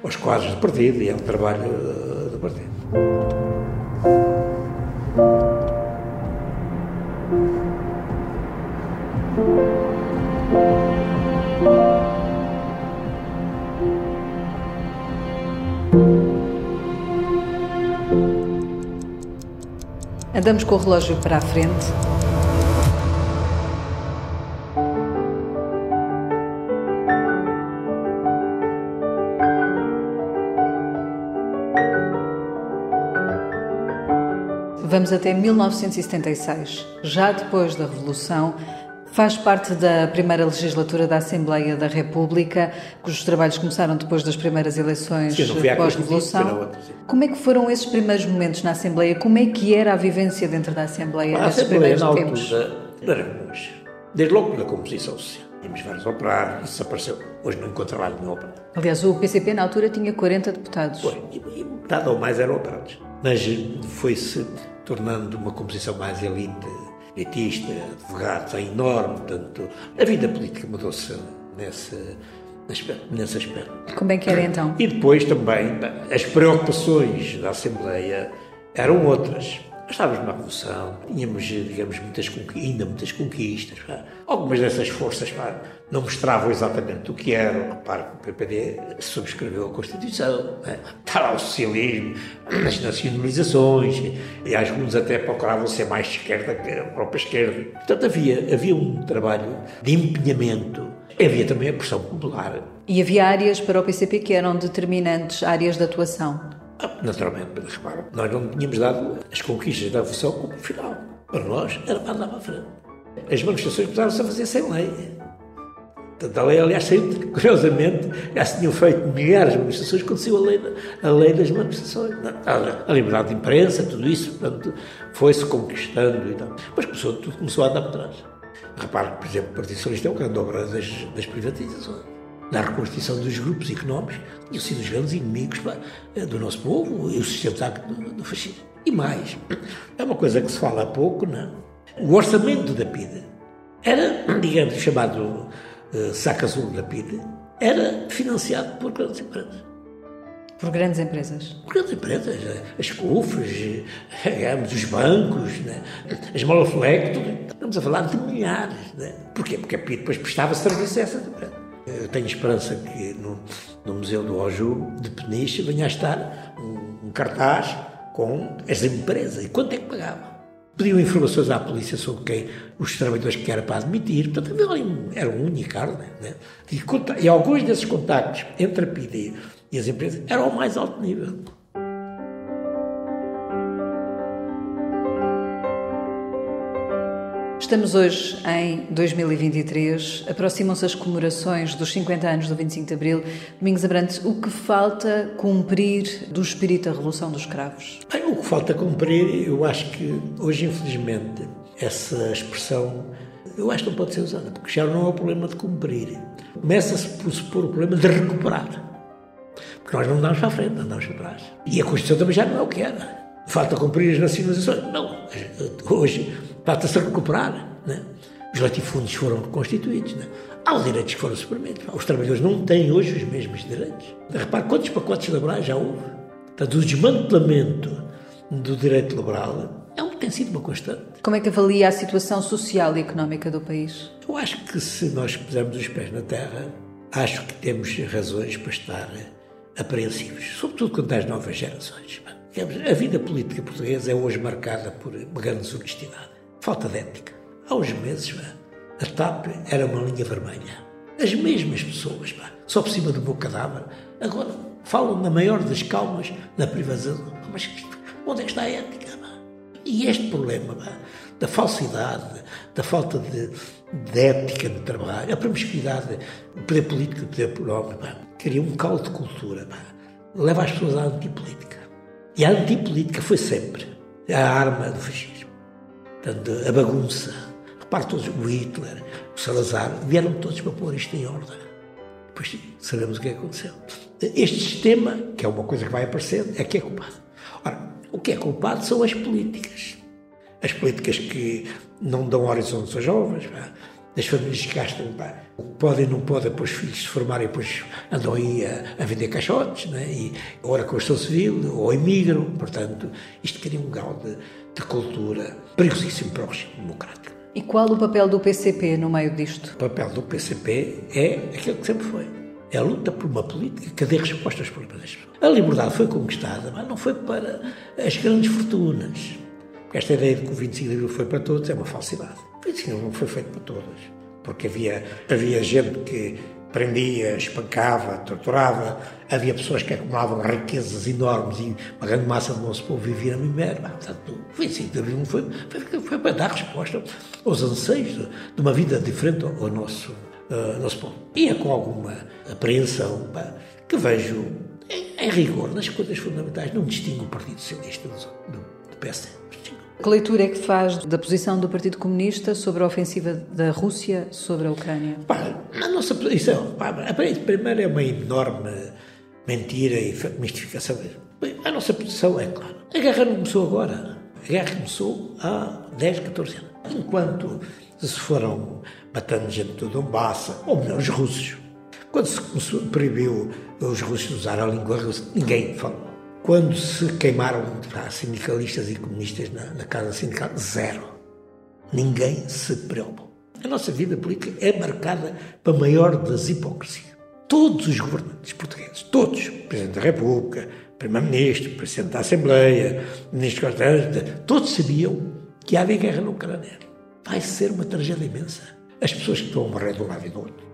aos 0.04 0.16
quadros 0.16 0.52
do 0.52 0.58
partido 0.58 1.02
e 1.02 1.10
ao 1.10 1.18
é 1.18 1.20
trabalho 1.20 1.64
eh, 1.64 2.30
do 2.32 2.40
partido. 2.40 2.70
Andamos 20.36 20.64
com 20.64 20.76
o 20.76 20.78
relógio 20.78 21.16
para 21.18 21.38
a 21.38 21.42
frente 21.42 22.19
Vamos 35.10 35.26
até 35.26 35.34
1976, 35.34 36.86
já 37.02 37.32
depois 37.32 37.74
da 37.74 37.86
Revolução. 37.86 38.54
Faz 39.12 39.36
parte 39.36 39.74
da 39.74 40.08
primeira 40.08 40.46
legislatura 40.46 41.08
da 41.08 41.18
Assembleia 41.18 41.76
da 41.76 41.88
República, 41.88 42.72
cujos 43.02 43.24
trabalhos 43.24 43.58
começaram 43.58 43.98
depois 43.98 44.22
das 44.22 44.36
primeiras 44.36 44.78
eleições 44.78 45.36
pós-revolução. 45.76 46.70
Como 47.08 47.24
é 47.24 47.28
que 47.28 47.38
foram 47.40 47.72
esses 47.72 47.88
primeiros 47.88 48.24
momentos 48.28 48.62
na 48.62 48.70
Assembleia? 48.70 49.16
Como 49.16 49.36
é 49.40 49.48
que 49.48 49.74
era 49.74 49.94
a 49.94 49.96
vivência 49.96 50.48
dentro 50.48 50.76
da 50.76 50.84
Assembleia 50.84 51.38
a 51.40 51.46
nesses 51.48 51.64
Assembleia, 51.64 51.96
primeiros 51.96 52.02
na 52.04 52.14
tempos? 52.14 52.54
altura, 52.54 53.48
hoje. 53.50 53.84
Desde 54.14 54.34
logo 54.36 54.52
pela 54.52 54.66
composição 54.66 55.18
social. 55.18 55.50
Tínhamos 55.62 55.82
vários 55.82 56.06
operários, 56.06 56.70
isso 56.70 56.78
desapareceu. 56.78 57.18
Hoje 57.44 57.58
não 57.58 57.70
encontro 57.70 57.98
trabalho 57.98 58.16
nenhum 58.20 58.34
operário. 58.34 58.62
Aliás, 58.76 59.04
o 59.04 59.16
PCP 59.16 59.56
na 59.56 59.64
altura 59.64 59.90
tinha 59.90 60.14
40 60.14 60.52
deputados. 60.52 61.02
Foi, 61.02 61.20
e, 61.32 61.60
e 61.60 61.64
metade 61.64 62.08
ou 62.08 62.20
mais 62.20 62.40
eram 62.40 62.58
operários. 62.58 63.00
Mas 63.24 63.42
foi-se 63.84 64.46
tornando 64.90 65.38
uma 65.38 65.52
composição 65.52 65.96
mais 66.00 66.24
elite, 66.24 66.68
elitista, 67.16 67.72
advogados, 67.72 68.56
é 68.56 68.62
enorme. 68.62 69.18
Portanto, 69.18 69.70
a 70.00 70.04
vida 70.04 70.28
política 70.28 70.68
mudou-se 70.68 71.16
nesse, 71.56 72.18
nesse 73.12 73.38
aspecto. 73.38 73.96
Como 73.96 74.12
é 74.12 74.18
que 74.18 74.32
era 74.32 74.42
então? 74.42 74.74
E 74.80 74.88
depois 74.88 75.24
também 75.26 75.78
as 76.12 76.24
preocupações 76.26 77.38
da 77.38 77.52
Assembleia 77.52 78.32
eram 78.74 79.06
outras. 79.06 79.60
Estávamos 79.90 80.20
numa 80.20 80.34
revolução, 80.34 80.98
tínhamos, 81.08 81.44
digamos, 81.44 82.00
muitas 82.00 82.32
ainda 82.56 82.86
muitas 82.86 83.12
conquistas. 83.12 83.80
Pá. 83.80 84.04
Algumas 84.28 84.60
dessas 84.60 84.88
forças 84.88 85.32
pá, 85.32 85.62
não 85.90 86.02
mostravam 86.02 86.52
exatamente 86.52 87.10
o 87.10 87.14
que 87.16 87.34
eram. 87.34 87.70
Repare 87.70 88.04
que 88.04 88.30
o 88.30 88.34
PPD 88.34 88.80
subscreveu 89.00 89.66
a 89.66 89.70
Constituição, 89.70 90.58
né? 90.64 90.78
lá 91.16 91.34
o 91.34 91.40
socialismo, 91.40 92.16
as 92.68 92.80
nacionalizações, 92.82 94.14
e 94.46 94.56
alguns 94.56 94.96
até 94.96 95.18
procuravam 95.18 95.66
ser 95.66 95.86
mais 95.86 96.06
de 96.06 96.18
esquerda 96.18 96.54
que 96.54 96.72
a 96.72 96.84
própria 96.84 97.18
esquerda. 97.18 97.64
Portanto, 97.80 98.06
havia, 98.06 98.54
havia 98.54 98.76
um 98.76 99.02
trabalho 99.04 99.58
de 99.82 99.96
empenhamento. 99.96 100.88
Havia 101.20 101.46
também 101.46 101.70
a 101.70 101.74
pressão 101.74 102.00
popular. 102.00 102.62
E 102.88 103.02
havia 103.02 103.26
áreas 103.26 103.60
para 103.60 103.80
o 103.80 103.84
PCP 103.84 104.20
que 104.20 104.34
eram 104.34 104.56
determinantes, 104.56 105.42
áreas 105.42 105.78
de 105.78 105.84
atuação. 105.84 106.59
Naturalmente, 107.04 107.50
mas 107.62 107.74
repara, 107.76 108.06
nós 108.14 108.32
não 108.32 108.48
tínhamos 108.48 108.78
dado 108.78 109.18
as 109.32 109.42
conquistas 109.42 109.92
da 109.92 110.00
Revolução 110.00 110.32
como 110.32 110.58
final. 110.58 110.96
Para 111.28 111.44
nós, 111.44 111.80
era 111.86 112.00
para 112.00 112.14
andar 112.14 112.28
para 112.28 112.40
frente. 112.40 112.66
As 113.32 113.44
manifestações 113.44 113.88
começaram-se 113.88 114.22
a 114.22 114.26
fazer 114.26 114.46
sem 114.46 114.72
lei. 114.72 114.90
Portanto, 116.20 116.38
a 116.38 116.44
lei, 116.44 116.60
aliás, 116.60 116.84
saiu, 116.86 117.10
curiosamente, 117.32 118.10
já 118.36 118.46
se 118.46 118.60
tinham 118.60 118.72
feito 118.72 119.08
milhares 119.08 119.54
de 119.54 119.60
manifestações 119.60 120.04
quando 120.04 120.20
saiu 120.20 120.38
a 120.38 120.42
lei, 120.42 120.62
a 121.04 121.10
lei 121.10 121.34
das 121.34 121.52
manifestações. 121.52 122.16
A, 122.46 122.92
a 122.92 122.94
liberdade 122.94 123.30
de 123.30 123.36
imprensa, 123.36 123.84
tudo 123.84 124.08
isso, 124.08 124.32
portanto, 124.32 124.74
foi-se 125.14 125.46
conquistando 125.46 126.30
e 126.30 126.36
tal. 126.36 126.56
Mas 126.76 126.86
começou, 126.86 127.14
tudo 127.14 127.38
começou 127.38 127.64
a 127.66 127.68
andar 127.68 127.82
para 127.84 127.92
trás. 127.92 128.16
Repare 128.78 129.12
por 129.18 129.28
exemplo, 129.28 129.52
o 129.52 129.56
Partido 129.56 129.76
Socialista 129.76 130.08
é 130.08 130.12
o 130.12 130.14
grande 130.14 130.40
obra 130.40 130.66
das, 130.66 130.90
das 131.16 131.26
privatizações 131.26 132.19
na 132.52 132.62
reconstituição 132.62 133.20
dos 133.20 133.38
grupos 133.38 133.70
económicos, 133.70 134.16
tinham 134.50 134.62
sido 134.62 134.80
os 134.80 134.90
grandes 134.90 135.14
inimigos 135.14 135.60
pá, 135.60 135.76
do 136.28 136.40
nosso 136.40 136.60
povo 136.60 137.10
e 137.12 137.18
o 137.18 137.24
sustentáculo 137.24 137.94
do, 137.96 138.14
do 138.14 138.24
fascismo. 138.24 138.64
E 138.86 138.92
mais, 138.92 139.38
é 139.98 140.04
uma 140.04 140.16
coisa 140.16 140.42
que 140.42 140.52
se 140.52 140.58
fala 140.58 140.84
há 140.84 140.86
pouco, 140.86 141.26
não? 141.26 141.52
O 142.00 142.14
orçamento 142.14 142.74
da 142.74 142.86
PIDE 142.86 143.24
era, 143.84 144.40
digamos, 144.40 144.76
chamado 144.76 145.48
uh, 145.94 146.14
saco 146.14 146.46
azul 146.46 146.72
da 146.72 146.84
PIDE, 146.84 147.22
era 147.60 148.06
financiado 148.10 148.78
por 148.78 148.92
grandes 148.92 149.20
empresas. 149.20 149.70
Por 150.60 150.72
grandes 150.72 151.00
empresas? 151.00 151.44
Por 151.66 151.74
grandes 151.74 151.94
empresas, 151.94 152.36
as 152.78 152.92
CUFs, 152.92 153.84
digamos, 154.24 154.74
os 154.74 154.86
bancos, 154.86 155.60
né? 155.60 155.82
as 156.34 156.44
Malaflex, 156.44 157.18
estamos 157.48 157.78
a 157.78 157.82
falar 157.82 158.02
de 158.02 158.18
milhares. 158.18 158.94
Né? 158.98 159.14
Porquê? 159.34 159.58
Porque 159.58 159.76
a 159.76 159.80
PIDE 159.80 159.98
depois 159.98 160.18
prestava 160.18 160.54
serviço 160.54 161.00
a 161.00 161.02
essa 161.02 161.18
empresa. 161.18 161.69
Eu 162.02 162.08
tenho 162.08 162.26
esperança 162.26 162.76
que 162.76 163.14
no, 163.14 163.40
no 163.86 163.96
Museu 163.96 164.24
do 164.24 164.38
Oju 164.38 164.94
de 165.02 165.10
Peniche 165.10 165.62
venha 165.62 165.86
a 165.86 165.88
estar 165.88 166.56
um, 166.58 167.08
um, 167.08 167.12
cartaz 167.12 167.76
com 168.14 168.58
as 168.70 168.84
empresas 168.84 169.46
e 169.46 169.50
quanto 169.50 169.74
é 169.74 169.78
que 169.78 169.86
pagava. 169.86 170.30
Pediam 170.78 171.00
informações 171.00 171.50
à 171.50 171.60
polícia 171.60 171.98
sobre 171.98 172.24
quem 172.24 172.50
os 172.78 172.98
trabalhadores 172.98 173.36
que 173.36 173.52
era 173.52 173.62
para 173.62 173.78
admitir, 173.78 174.32
portanto 174.32 174.56
era 175.14 175.30
um 175.30 175.46
unicarne. 175.46 176.06
Né? 176.22 176.36
E, 176.72 176.82
e 177.22 177.28
alguns 177.28 177.64
desses 177.64 177.86
contactos 177.86 178.46
entre 178.58 178.86
a 178.86 178.88
PIDE 178.88 179.34
e 179.72 179.78
as 179.78 179.88
empresas 179.88 180.22
eram 180.28 180.46
ao 180.46 180.52
mais 180.52 180.78
alto 180.78 181.02
nível. 181.02 181.40
Estamos 187.60 187.94
hoje 187.94 188.38
em 188.48 188.88
2023, 188.90 190.26
aproximam-se 190.30 190.86
as 190.86 190.96
comemorações 190.96 191.76
dos 191.76 191.92
50 191.92 192.28
anos 192.28 192.48
do 192.48 192.56
25 192.56 192.88
de 192.88 192.94
Abril. 192.94 193.24
Domingos 193.60 193.84
Abrantes, 193.84 194.24
o 194.24 194.36
que 194.36 194.50
falta 194.50 195.34
cumprir 195.38 196.30
do 196.32 196.42
espírito 196.42 196.86
da 196.86 196.92
Revolução 196.92 197.30
dos 197.30 197.46
Cravos? 197.46 198.00
Bem, 198.12 198.26
o 198.32 198.38
que 198.38 198.46
falta 198.46 198.74
cumprir, 198.74 199.46
eu 199.46 199.66
acho 199.66 199.92
que 199.92 200.20
hoje, 200.40 200.66
infelizmente, 200.66 201.48
essa 201.80 202.32
expressão, 202.32 203.06
eu 203.58 203.70
acho 203.70 203.84
que 203.84 203.90
não 203.90 203.98
pode 203.98 204.14
ser 204.14 204.22
usada, 204.22 204.50
porque 204.52 204.72
já 204.72 204.86
não 204.86 205.08
é 205.08 205.10
o 205.10 205.14
problema 205.14 205.48
de 205.48 205.58
cumprir. 205.58 206.18
Começa-se 206.60 207.10
por 207.22 207.32
supor 207.32 207.66
o 207.66 207.68
problema 207.68 207.98
de 207.98 208.08
recuperar. 208.08 208.90
Porque 209.84 209.98
nós 209.98 210.08
não 210.08 210.18
andamos 210.18 210.40
para 210.40 210.48
a 210.48 210.52
frente, 210.52 210.80
andamos 210.80 211.06
para 211.08 211.18
trás. 211.18 211.44
E 211.66 211.82
a 211.82 211.84
Constituição 211.84 212.18
também 212.18 212.34
já 212.34 212.46
não 212.46 212.60
é 212.60 212.62
o 212.62 212.68
que 212.68 212.82
era. 212.82 213.20
Falta 213.48 213.76
cumprir 213.76 214.14
as 214.14 214.20
nacionalizações. 214.20 214.94
Não, 214.94 215.28
hoje 215.90 216.38
Trata-se 216.70 217.00
de 217.00 217.06
recuperar. 217.06 217.68
Né? 217.84 218.00
Os 218.54 218.60
latifúndios 218.60 219.16
foram 219.16 219.42
reconstituídos. 219.42 220.14
Né? 220.14 220.28
Há 220.64 220.76
os 220.76 220.84
direitos 220.84 221.16
que 221.16 221.20
foram 221.20 221.36
suprimidos. 221.36 221.84
Os 221.92 222.06
trabalhadores 222.06 222.44
não 222.44 222.64
têm 222.64 222.92
hoje 222.92 223.12
os 223.12 223.24
mesmos 223.24 223.68
direitos. 223.68 224.06
Repare 224.32 224.66
quantos 224.66 224.90
pacotes 224.90 225.34
laborais 225.34 225.66
já 225.66 225.76
houve. 225.76 226.04
Portanto, 226.46 226.78
o 226.78 226.82
desmantelamento 226.82 228.04
do 228.52 228.78
direito 228.78 229.16
laboral 229.16 229.88
é 229.98 230.04
um, 230.04 230.12
tem 230.12 230.30
sido 230.30 230.52
uma 230.52 230.62
constante. 230.62 231.02
Como 231.24 231.36
é 231.36 231.40
que 231.40 231.50
avalia 231.50 231.88
a 231.88 231.92
situação 231.92 232.40
social 232.40 232.96
e 232.96 233.00
económica 233.00 233.50
do 233.50 233.62
país? 233.62 234.12
Eu 234.28 234.38
acho 234.38 234.64
que 234.66 234.80
se 234.80 235.06
nós 235.06 235.36
pusermos 235.36 235.76
os 235.76 235.88
pés 235.88 236.14
na 236.14 236.22
terra, 236.22 236.72
acho 237.12 237.48
que 237.48 237.54
temos 237.56 237.98
razões 238.14 238.58
para 238.58 238.70
estar 238.70 239.10
apreensivos, 239.76 240.46
sobretudo 240.60 240.92
quanto 240.94 241.16
às 241.16 241.26
novas 241.26 241.56
gerações. 241.56 242.22
A 242.88 242.94
vida 242.94 243.18
política 243.18 243.64
portuguesa 243.64 244.12
é 244.12 244.14
hoje 244.14 244.38
marcada 244.38 244.92
por 244.92 245.16
uma 245.16 245.42
grande 245.42 245.62
desonestidade. 245.62 246.39
Falta 246.62 246.90
de 246.90 246.98
ética. 246.98 247.34
Há 247.70 247.76
uns 247.76 247.92
meses, 247.94 248.34
pá, 248.34 248.44
a 249.02 249.06
TAP 249.06 249.48
era 249.72 249.86
uma 249.86 250.02
linha 250.02 250.26
vermelha. 250.26 250.90
As 251.22 251.34
mesmas 251.34 251.84
pessoas, 251.84 252.34
pá, 252.34 252.52
só 252.68 252.82
por 252.82 252.90
cima 252.90 253.12
do 253.12 253.22
meu 253.22 253.36
cadáver, 253.36 253.84
agora 254.20 254.50
falam 254.84 255.22
na 255.22 255.30
maior 255.30 255.64
das 255.64 255.82
calmas 255.84 256.34
na 256.58 256.68
privação. 256.68 257.18
Mas 257.52 257.70
onde 258.28 258.42
é 258.42 258.44
que 258.44 258.52
está 258.52 258.64
a 258.64 258.70
ética? 258.70 259.18
Pá? 259.18 259.30
E 259.86 260.08
este 260.08 260.28
problema 260.28 260.76
pá, 260.76 260.98
da 261.40 261.48
falsidade, 261.48 262.44
da 262.76 262.84
falta 262.84 263.20
de, 263.20 263.52
de, 264.12 264.20
ética 264.20 264.68
no 264.68 264.82
trabalho, 264.82 265.34
a 265.34 265.38
promiscuidade, 265.38 266.20
o 266.58 266.62
poder 266.64 266.82
político 266.82 267.22
e 267.22 267.24
o 267.24 267.28
poder 267.28 267.52
económico, 267.52 268.08
cria 268.38 268.62
um 268.62 268.76
caldo 268.76 269.04
de 269.04 269.12
cultura, 269.12 269.66
pá, 269.66 269.80
leva 270.36 270.64
as 270.64 270.72
pessoas 270.74 270.98
à 270.98 271.04
antipolítica. 271.04 271.78
E 272.36 272.44
a 272.44 272.50
antipolítica 272.50 273.22
foi 273.22 273.38
sempre 273.38 273.88
a 274.30 274.40
arma 274.40 274.90
do 274.92 275.00
fascismo. 275.00 275.39
Portanto, 276.22 276.52
a 276.68 276.72
bagunça. 276.72 277.34
Repare 277.80 278.06
todos, 278.06 278.28
o 278.28 278.48
Hitler, 278.48 279.04
o 279.36 279.40
Salazar, 279.40 279.92
vieram 280.06 280.34
todos 280.34 280.62
para 280.62 280.72
pôr 280.72 280.94
isto 280.94 281.16
em 281.16 281.26
ordem. 281.26 281.58
Depois 282.28 282.58
sabemos 282.80 283.18
o 283.18 283.22
que 283.22 283.30
aconteceu. 283.30 283.74
Este 284.22 284.60
sistema, 284.60 285.18
que 285.36 285.46
é 285.46 285.50
uma 285.50 285.64
coisa 285.64 285.86
que 285.86 285.92
vai 285.92 286.04
aparecendo, 286.04 286.54
é 286.58 286.64
que 286.64 286.78
é 286.78 286.82
culpado. 286.82 287.16
Ora, 287.66 287.90
o 288.12 288.20
que 288.20 288.34
é 288.34 288.36
culpado 288.36 288.86
são 288.86 289.02
as 289.02 289.14
políticas. 289.14 289.98
As 290.62 290.74
políticas 290.74 291.18
que 291.18 291.70
não 292.02 292.28
dão 292.28 292.46
horizontes 292.46 292.96
aos 292.96 293.04
jovens, 293.04 293.48
pá. 293.48 293.72
as 294.18 294.26
famílias 294.26 294.66
que 294.66 294.76
gastam, 294.76 295.14
pá, 295.14 295.36
podem 295.80 296.06
ou 296.06 296.12
não 296.12 296.20
podem 296.22 296.52
para 296.52 296.64
os 296.64 296.70
filhos 296.70 297.02
se 297.02 297.08
formarem, 297.08 297.48
depois 297.48 297.84
andam 298.12 298.34
aí 298.34 298.66
a, 298.66 299.04
a 299.04 299.06
vender 299.06 299.30
caixotes, 299.30 299.90
né? 299.90 300.06
e 300.12 300.34
com 300.62 300.76
a 300.76 300.84
construção 300.84 301.18
civil, 301.18 301.76
ou 301.78 301.94
emigram. 301.94 302.44
Portanto, 302.58 303.10
isto 303.44 303.60
cria 303.60 303.80
um 303.80 303.90
grau 303.90 304.22
de 304.24 304.38
de 304.80 304.86
cultura 304.86 305.58
perigosíssimo 305.76 306.32
para 306.32 306.44
o 306.44 306.48
regime 306.48 306.74
democrático. 306.78 307.36
E 307.54 307.62
qual 307.62 307.92
o 307.92 307.98
papel 307.98 308.30
do 308.30 308.40
PCP 308.40 308.98
no 308.98 309.10
meio 309.10 309.36
disto? 309.36 309.74
O 309.74 309.78
papel 309.78 310.10
do 310.12 310.22
PCP 310.22 311.04
é 311.14 311.34
aquele 311.54 311.78
que 311.78 311.86
sempre 311.86 312.06
foi. 312.06 312.28
É 312.72 312.78
a 312.78 312.82
luta 312.82 313.12
por 313.12 313.26
uma 313.26 313.44
política 313.44 313.90
que 313.96 314.06
dê 314.06 314.18
resposta 314.18 314.62
aos 314.62 314.70
problemas 314.70 315.02
das 315.02 315.16
pessoas. 315.16 315.38
A 315.42 315.50
liberdade 315.50 315.96
foi 315.96 316.08
conquistada, 316.08 316.72
mas 316.72 316.88
não 316.88 316.96
foi 316.96 317.16
para 317.16 317.62
as 317.98 318.16
grandes 318.18 318.52
fortunas. 318.52 319.38
Porque 319.84 319.98
esta 319.98 320.14
ideia 320.14 320.36
de 320.36 320.44
que 320.44 320.52
o 320.52 320.56
25 320.56 320.90
de 320.90 320.96
Abril 320.96 321.10
foi 321.10 321.26
para 321.26 321.40
todos 321.40 321.70
é 321.70 321.74
uma 321.74 321.86
falsidade. 321.86 322.40
O 322.62 322.66
25 322.66 322.86
de 322.86 322.92
Abril 322.92 323.06
não 323.08 323.12
foi 323.12 323.28
feito 323.28 323.50
para 323.50 323.62
todos. 323.62 324.00
Porque 324.44 324.68
havia, 324.68 325.04
havia 325.30 325.64
gente 325.64 326.00
que 326.00 326.40
prendia, 326.72 327.36
espancava, 327.36 328.18
torturava. 328.20 329.00
Havia 329.30 329.54
pessoas 329.54 329.84
que 329.84 329.94
acumulavam 329.94 330.42
riquezas 330.42 331.08
enormes 331.08 331.60
e 331.60 331.76
uma 331.98 332.08
grande 332.08 332.26
massa 332.26 332.54
do 332.54 332.62
nosso 332.62 332.84
povo 332.84 333.00
vivia 333.00 333.36
na 333.36 333.44
miséria. 333.44 333.82
Portanto, 333.82 334.40
o 334.52 334.58
25 334.58 334.92
de 334.92 335.00
Abril 335.00 335.26
foi, 335.26 335.46
foi, 335.70 336.02
foi, 336.02 336.20
para 336.20 336.32
dar 336.32 336.52
resposta 336.52 337.04
aos 337.46 337.62
anseios 337.62 338.16
de, 338.56 338.62
uma 338.62 338.74
vida 338.74 339.00
diferente 339.00 339.46
ao, 339.46 339.70
nosso, 339.70 340.12
uh, 340.50 340.80
nosso 340.82 341.00
povo. 341.00 341.16
E 341.36 341.50
é 341.50 341.54
com 341.54 341.72
alguma 341.72 342.18
apreensão 342.52 343.28
pá, 343.34 343.54
que 343.88 343.98
vejo, 343.98 344.46
em, 344.90 345.26
em, 345.26 345.30
rigor, 345.30 345.74
nas 345.74 345.90
coisas 345.90 346.18
fundamentais, 346.18 346.74
não 346.74 346.84
distingo 346.84 347.26
o 347.26 347.28
Partido 347.28 347.60
Socialista 347.60 348.08
do, 348.08 348.60
do 348.90 348.98
PSD. 349.00 349.40
Que 350.02 350.08
leitura 350.08 350.44
é 350.44 350.48
que 350.48 350.60
faz 350.60 351.04
da 351.06 351.18
posição 351.18 351.60
do 351.60 351.68
Partido 351.68 351.98
Comunista 351.98 352.56
sobre 352.56 352.84
a 352.84 352.86
ofensiva 352.86 353.34
da 353.34 353.70
Rússia 353.70 354.30
sobre 354.32 354.66
a 354.66 354.72
Ucrânia? 354.72 355.18
Pá, 355.28 355.60
a 355.74 355.90
nossa 355.90 356.16
posição, 356.16 356.74
primeiro 357.46 357.82
é 357.82 357.88
uma 357.88 358.02
enorme 358.02 358.94
mentira 359.46 360.00
e 360.00 360.18
mistificação. 360.40 360.98
A 361.66 361.72
nossa 361.72 361.94
posição 361.94 362.40
é 362.40 362.46
clara. 362.48 362.78
A 362.96 362.98
guerra 362.98 363.26
não 363.26 363.36
começou 363.36 363.68
agora. 363.68 364.18
A 364.42 364.48
guerra 364.48 364.74
começou 364.74 365.36
há 365.42 365.82
10, 365.98 366.20
14 366.20 366.56
anos. 366.56 366.96
Enquanto 366.96 367.60
se 368.00 368.20
foram 368.20 368.82
matando 369.14 369.50
gente 369.50 369.74
do 369.74 369.90
Donbass, 369.90 370.54
ou 370.66 370.78
melhor, 370.78 371.00
os 371.00 371.10
russos. 371.10 371.58
Quando 372.10 372.26
se 372.26 372.40
começou, 372.40 372.80
proibiu 372.84 373.52
os 373.82 374.00
russos 374.00 374.32
usar 374.32 374.62
a 374.62 374.66
língua 374.66 374.96
russa, 374.96 375.26
ninguém 375.36 375.74
falou. 375.76 376.09
Quando 376.44 376.76
se 376.76 377.06
queimaram 377.14 377.64
sindicalistas 378.10 378.90
e 378.90 378.96
comunistas 378.96 379.52
na, 379.52 379.66
na 379.74 379.86
casa 379.86 380.14
sindical, 380.14 380.50
zero. 380.58 381.20
Ninguém 381.92 382.48
se 382.48 382.76
preocupou. 382.76 383.30
A 383.64 383.68
nossa 383.68 383.92
vida 383.92 384.16
política 384.16 384.54
é 384.66 384.78
marcada 384.80 385.36
pela 385.64 385.78
maior 385.78 386.16
das 386.16 386.50
hipócrisias. 386.50 387.10
Todos 387.48 387.88
os 387.88 388.00
governantes 388.00 388.54
portugueses, 388.54 389.04
todos, 389.04 389.50
Presidente 389.50 389.96
da 389.96 390.02
República, 390.02 390.70
Primeiro-Ministro, 390.98 391.72
Presidente 391.72 392.14
da 392.14 392.20
Assembleia, 392.20 393.04
Ministro 393.34 393.74
da 393.74 394.22
todos 394.46 394.70
sabiam 394.70 395.34
que 395.66 395.76
havia 395.76 395.98
guerra 395.98 396.22
na 396.22 396.30
Ucrânia. 396.30 396.80
Vai 397.26 397.42
ser 397.42 397.72
uma 397.72 397.86
tragédia 397.86 398.26
imensa. 398.26 398.62
As 399.02 399.14
pessoas 399.14 399.42
que 399.42 399.48
estão 399.48 399.66
a 399.66 399.70
morrer 399.70 399.94
de 399.94 400.02
um 400.02 400.08
lado 400.08 400.26
e 400.26 400.30
do 400.30 400.40
outro. 400.40 400.70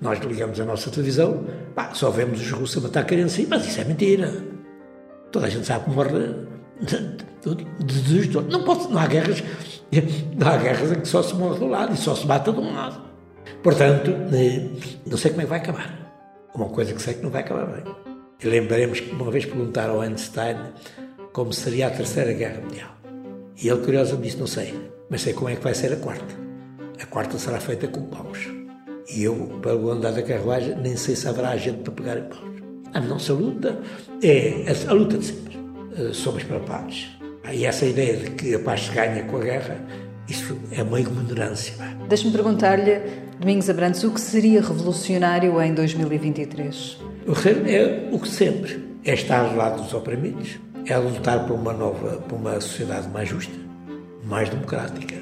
Nós 0.00 0.18
ligamos 0.20 0.60
a 0.60 0.64
nossa 0.64 0.90
televisão, 0.90 1.44
pá, 1.74 1.92
só 1.94 2.10
vemos 2.10 2.40
os 2.40 2.50
russos 2.50 2.78
a 2.78 2.80
matar 2.80 3.04
querendo 3.04 3.30
mas 3.48 3.66
isso 3.66 3.80
é 3.80 3.84
mentira. 3.84 4.53
Toda 5.34 5.48
a 5.48 5.50
gente 5.50 5.66
sabe 5.66 5.86
que 5.86 5.90
morre 5.90 6.10
de, 6.80 6.96
de, 7.42 8.38
não, 8.48 8.62
pode, 8.62 8.86
não 8.86 9.00
há 9.00 9.06
guerras 9.08 9.42
não 10.36 10.46
há 10.46 10.56
guerras 10.56 10.92
em 10.92 11.00
que 11.00 11.08
só 11.08 11.24
se 11.24 11.34
morre 11.34 11.58
de 11.58 11.64
um 11.64 11.70
lado 11.70 11.92
e 11.92 11.96
só 11.96 12.14
se 12.14 12.24
mata 12.24 12.52
de 12.52 12.60
um 12.60 12.72
lado. 12.72 13.02
Portanto, 13.60 14.12
eh, 14.32 14.68
não 15.04 15.18
sei 15.18 15.32
como 15.32 15.40
é 15.40 15.44
que 15.44 15.50
vai 15.50 15.58
acabar. 15.58 16.46
Uma 16.54 16.68
coisa 16.68 16.92
que 16.92 17.02
sei 17.02 17.14
que 17.14 17.22
não 17.24 17.30
vai 17.30 17.40
acabar 17.42 17.66
bem. 17.66 17.82
E 18.40 18.46
lembraremos 18.46 19.00
que 19.00 19.10
uma 19.10 19.28
vez 19.28 19.44
perguntaram 19.44 19.94
ao 19.94 20.02
Einstein 20.02 20.56
como 21.32 21.52
seria 21.52 21.88
a 21.88 21.90
Terceira 21.90 22.32
Guerra 22.32 22.60
Mundial. 22.60 22.96
E 23.60 23.68
ele, 23.68 23.84
curiosamente, 23.84 24.28
disse: 24.28 24.38
Não 24.38 24.46
sei, 24.46 24.72
mas 25.10 25.22
sei 25.22 25.32
como 25.32 25.48
é 25.48 25.56
que 25.56 25.64
vai 25.64 25.74
ser 25.74 25.92
a 25.92 25.96
quarta. 25.96 26.32
A 27.02 27.06
quarta 27.06 27.38
será 27.38 27.58
feita 27.58 27.88
com 27.88 28.02
paus. 28.02 28.38
E 29.12 29.24
eu, 29.24 29.34
para 29.60 29.74
o 29.74 29.90
andar 29.90 30.12
da 30.12 30.22
carruagem, 30.22 30.76
nem 30.76 30.96
sei 30.96 31.16
se 31.16 31.26
haverá 31.26 31.56
gente 31.56 31.78
para 31.78 31.92
pegar 31.92 32.18
em 32.18 32.28
paus. 32.28 32.53
A 32.94 33.00
nossa 33.00 33.32
luta 33.32 33.76
é 34.22 34.64
a, 34.88 34.92
luta 34.92 35.18
de 35.18 35.24
sempre. 35.26 35.56
Uh, 35.56 36.14
somos 36.14 36.44
para 36.44 36.58
a 36.58 36.60
paz. 36.60 37.08
E 37.52 37.66
essa 37.66 37.84
ideia 37.84 38.16
de 38.16 38.30
que 38.30 38.54
a 38.54 38.58
paz 38.60 38.82
se 38.82 38.92
ganha 38.92 39.24
com 39.24 39.36
a 39.36 39.40
guerra, 39.40 39.84
isso 40.28 40.56
é 40.70 40.82
uma 40.82 41.00
ignorância. 41.00 41.74
Deixe-me 42.08 42.32
perguntar-lhe, 42.32 43.00
Domingos 43.40 43.68
Abrantes, 43.68 44.04
o 44.04 44.12
que 44.12 44.20
seria 44.20 44.60
revolucionário 44.60 45.60
em 45.60 45.74
2023? 45.74 46.98
É 47.66 48.08
o 48.12 48.18
que 48.18 48.28
sempre. 48.28 48.84
É 49.04 49.12
estar 49.12 49.40
ao 49.40 49.56
lado 49.56 49.82
dos 49.82 49.92
oprimidos, 49.92 50.58
é 50.86 50.96
lutar 50.96 51.46
por 51.46 51.54
uma 51.54 51.72
nova, 51.72 52.18
por 52.28 52.36
uma 52.36 52.60
sociedade 52.60 53.08
mais 53.08 53.28
justa, 53.28 53.54
mais 54.24 54.48
democrática, 54.48 55.16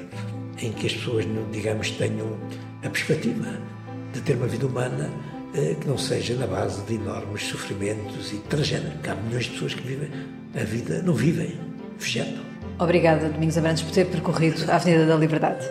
em 0.61 0.71
que 0.71 0.85
as 0.85 0.93
pessoas, 0.93 1.25
digamos, 1.51 1.89
tenham 1.91 2.37
a 2.83 2.89
perspectiva 2.89 3.49
de 4.13 4.21
ter 4.21 4.35
uma 4.35 4.47
vida 4.47 4.67
humana 4.67 5.09
eh, 5.09 5.32
que 5.53 5.87
não 5.87 5.97
seja 5.97 6.35
na 6.35 6.47
base 6.47 6.81
de 6.83 6.95
enormes 6.95 7.43
sofrimentos 7.43 8.33
e 8.33 8.37
tragédias. 8.37 8.93
Há 9.07 9.15
milhões 9.15 9.45
de 9.45 9.51
pessoas 9.51 9.73
que 9.73 9.87
vivem 9.87 10.09
a 10.59 10.63
vida, 10.63 11.01
não 11.03 11.13
vivem, 11.13 11.59
vegetam. 11.99 12.43
Obrigada, 12.79 13.29
Domingos 13.29 13.57
Abrantes, 13.57 13.83
por 13.83 13.91
ter 13.91 14.05
percorrido 14.05 14.69
a 14.71 14.75
Avenida 14.75 15.05
da 15.05 15.15
Liberdade. 15.15 15.65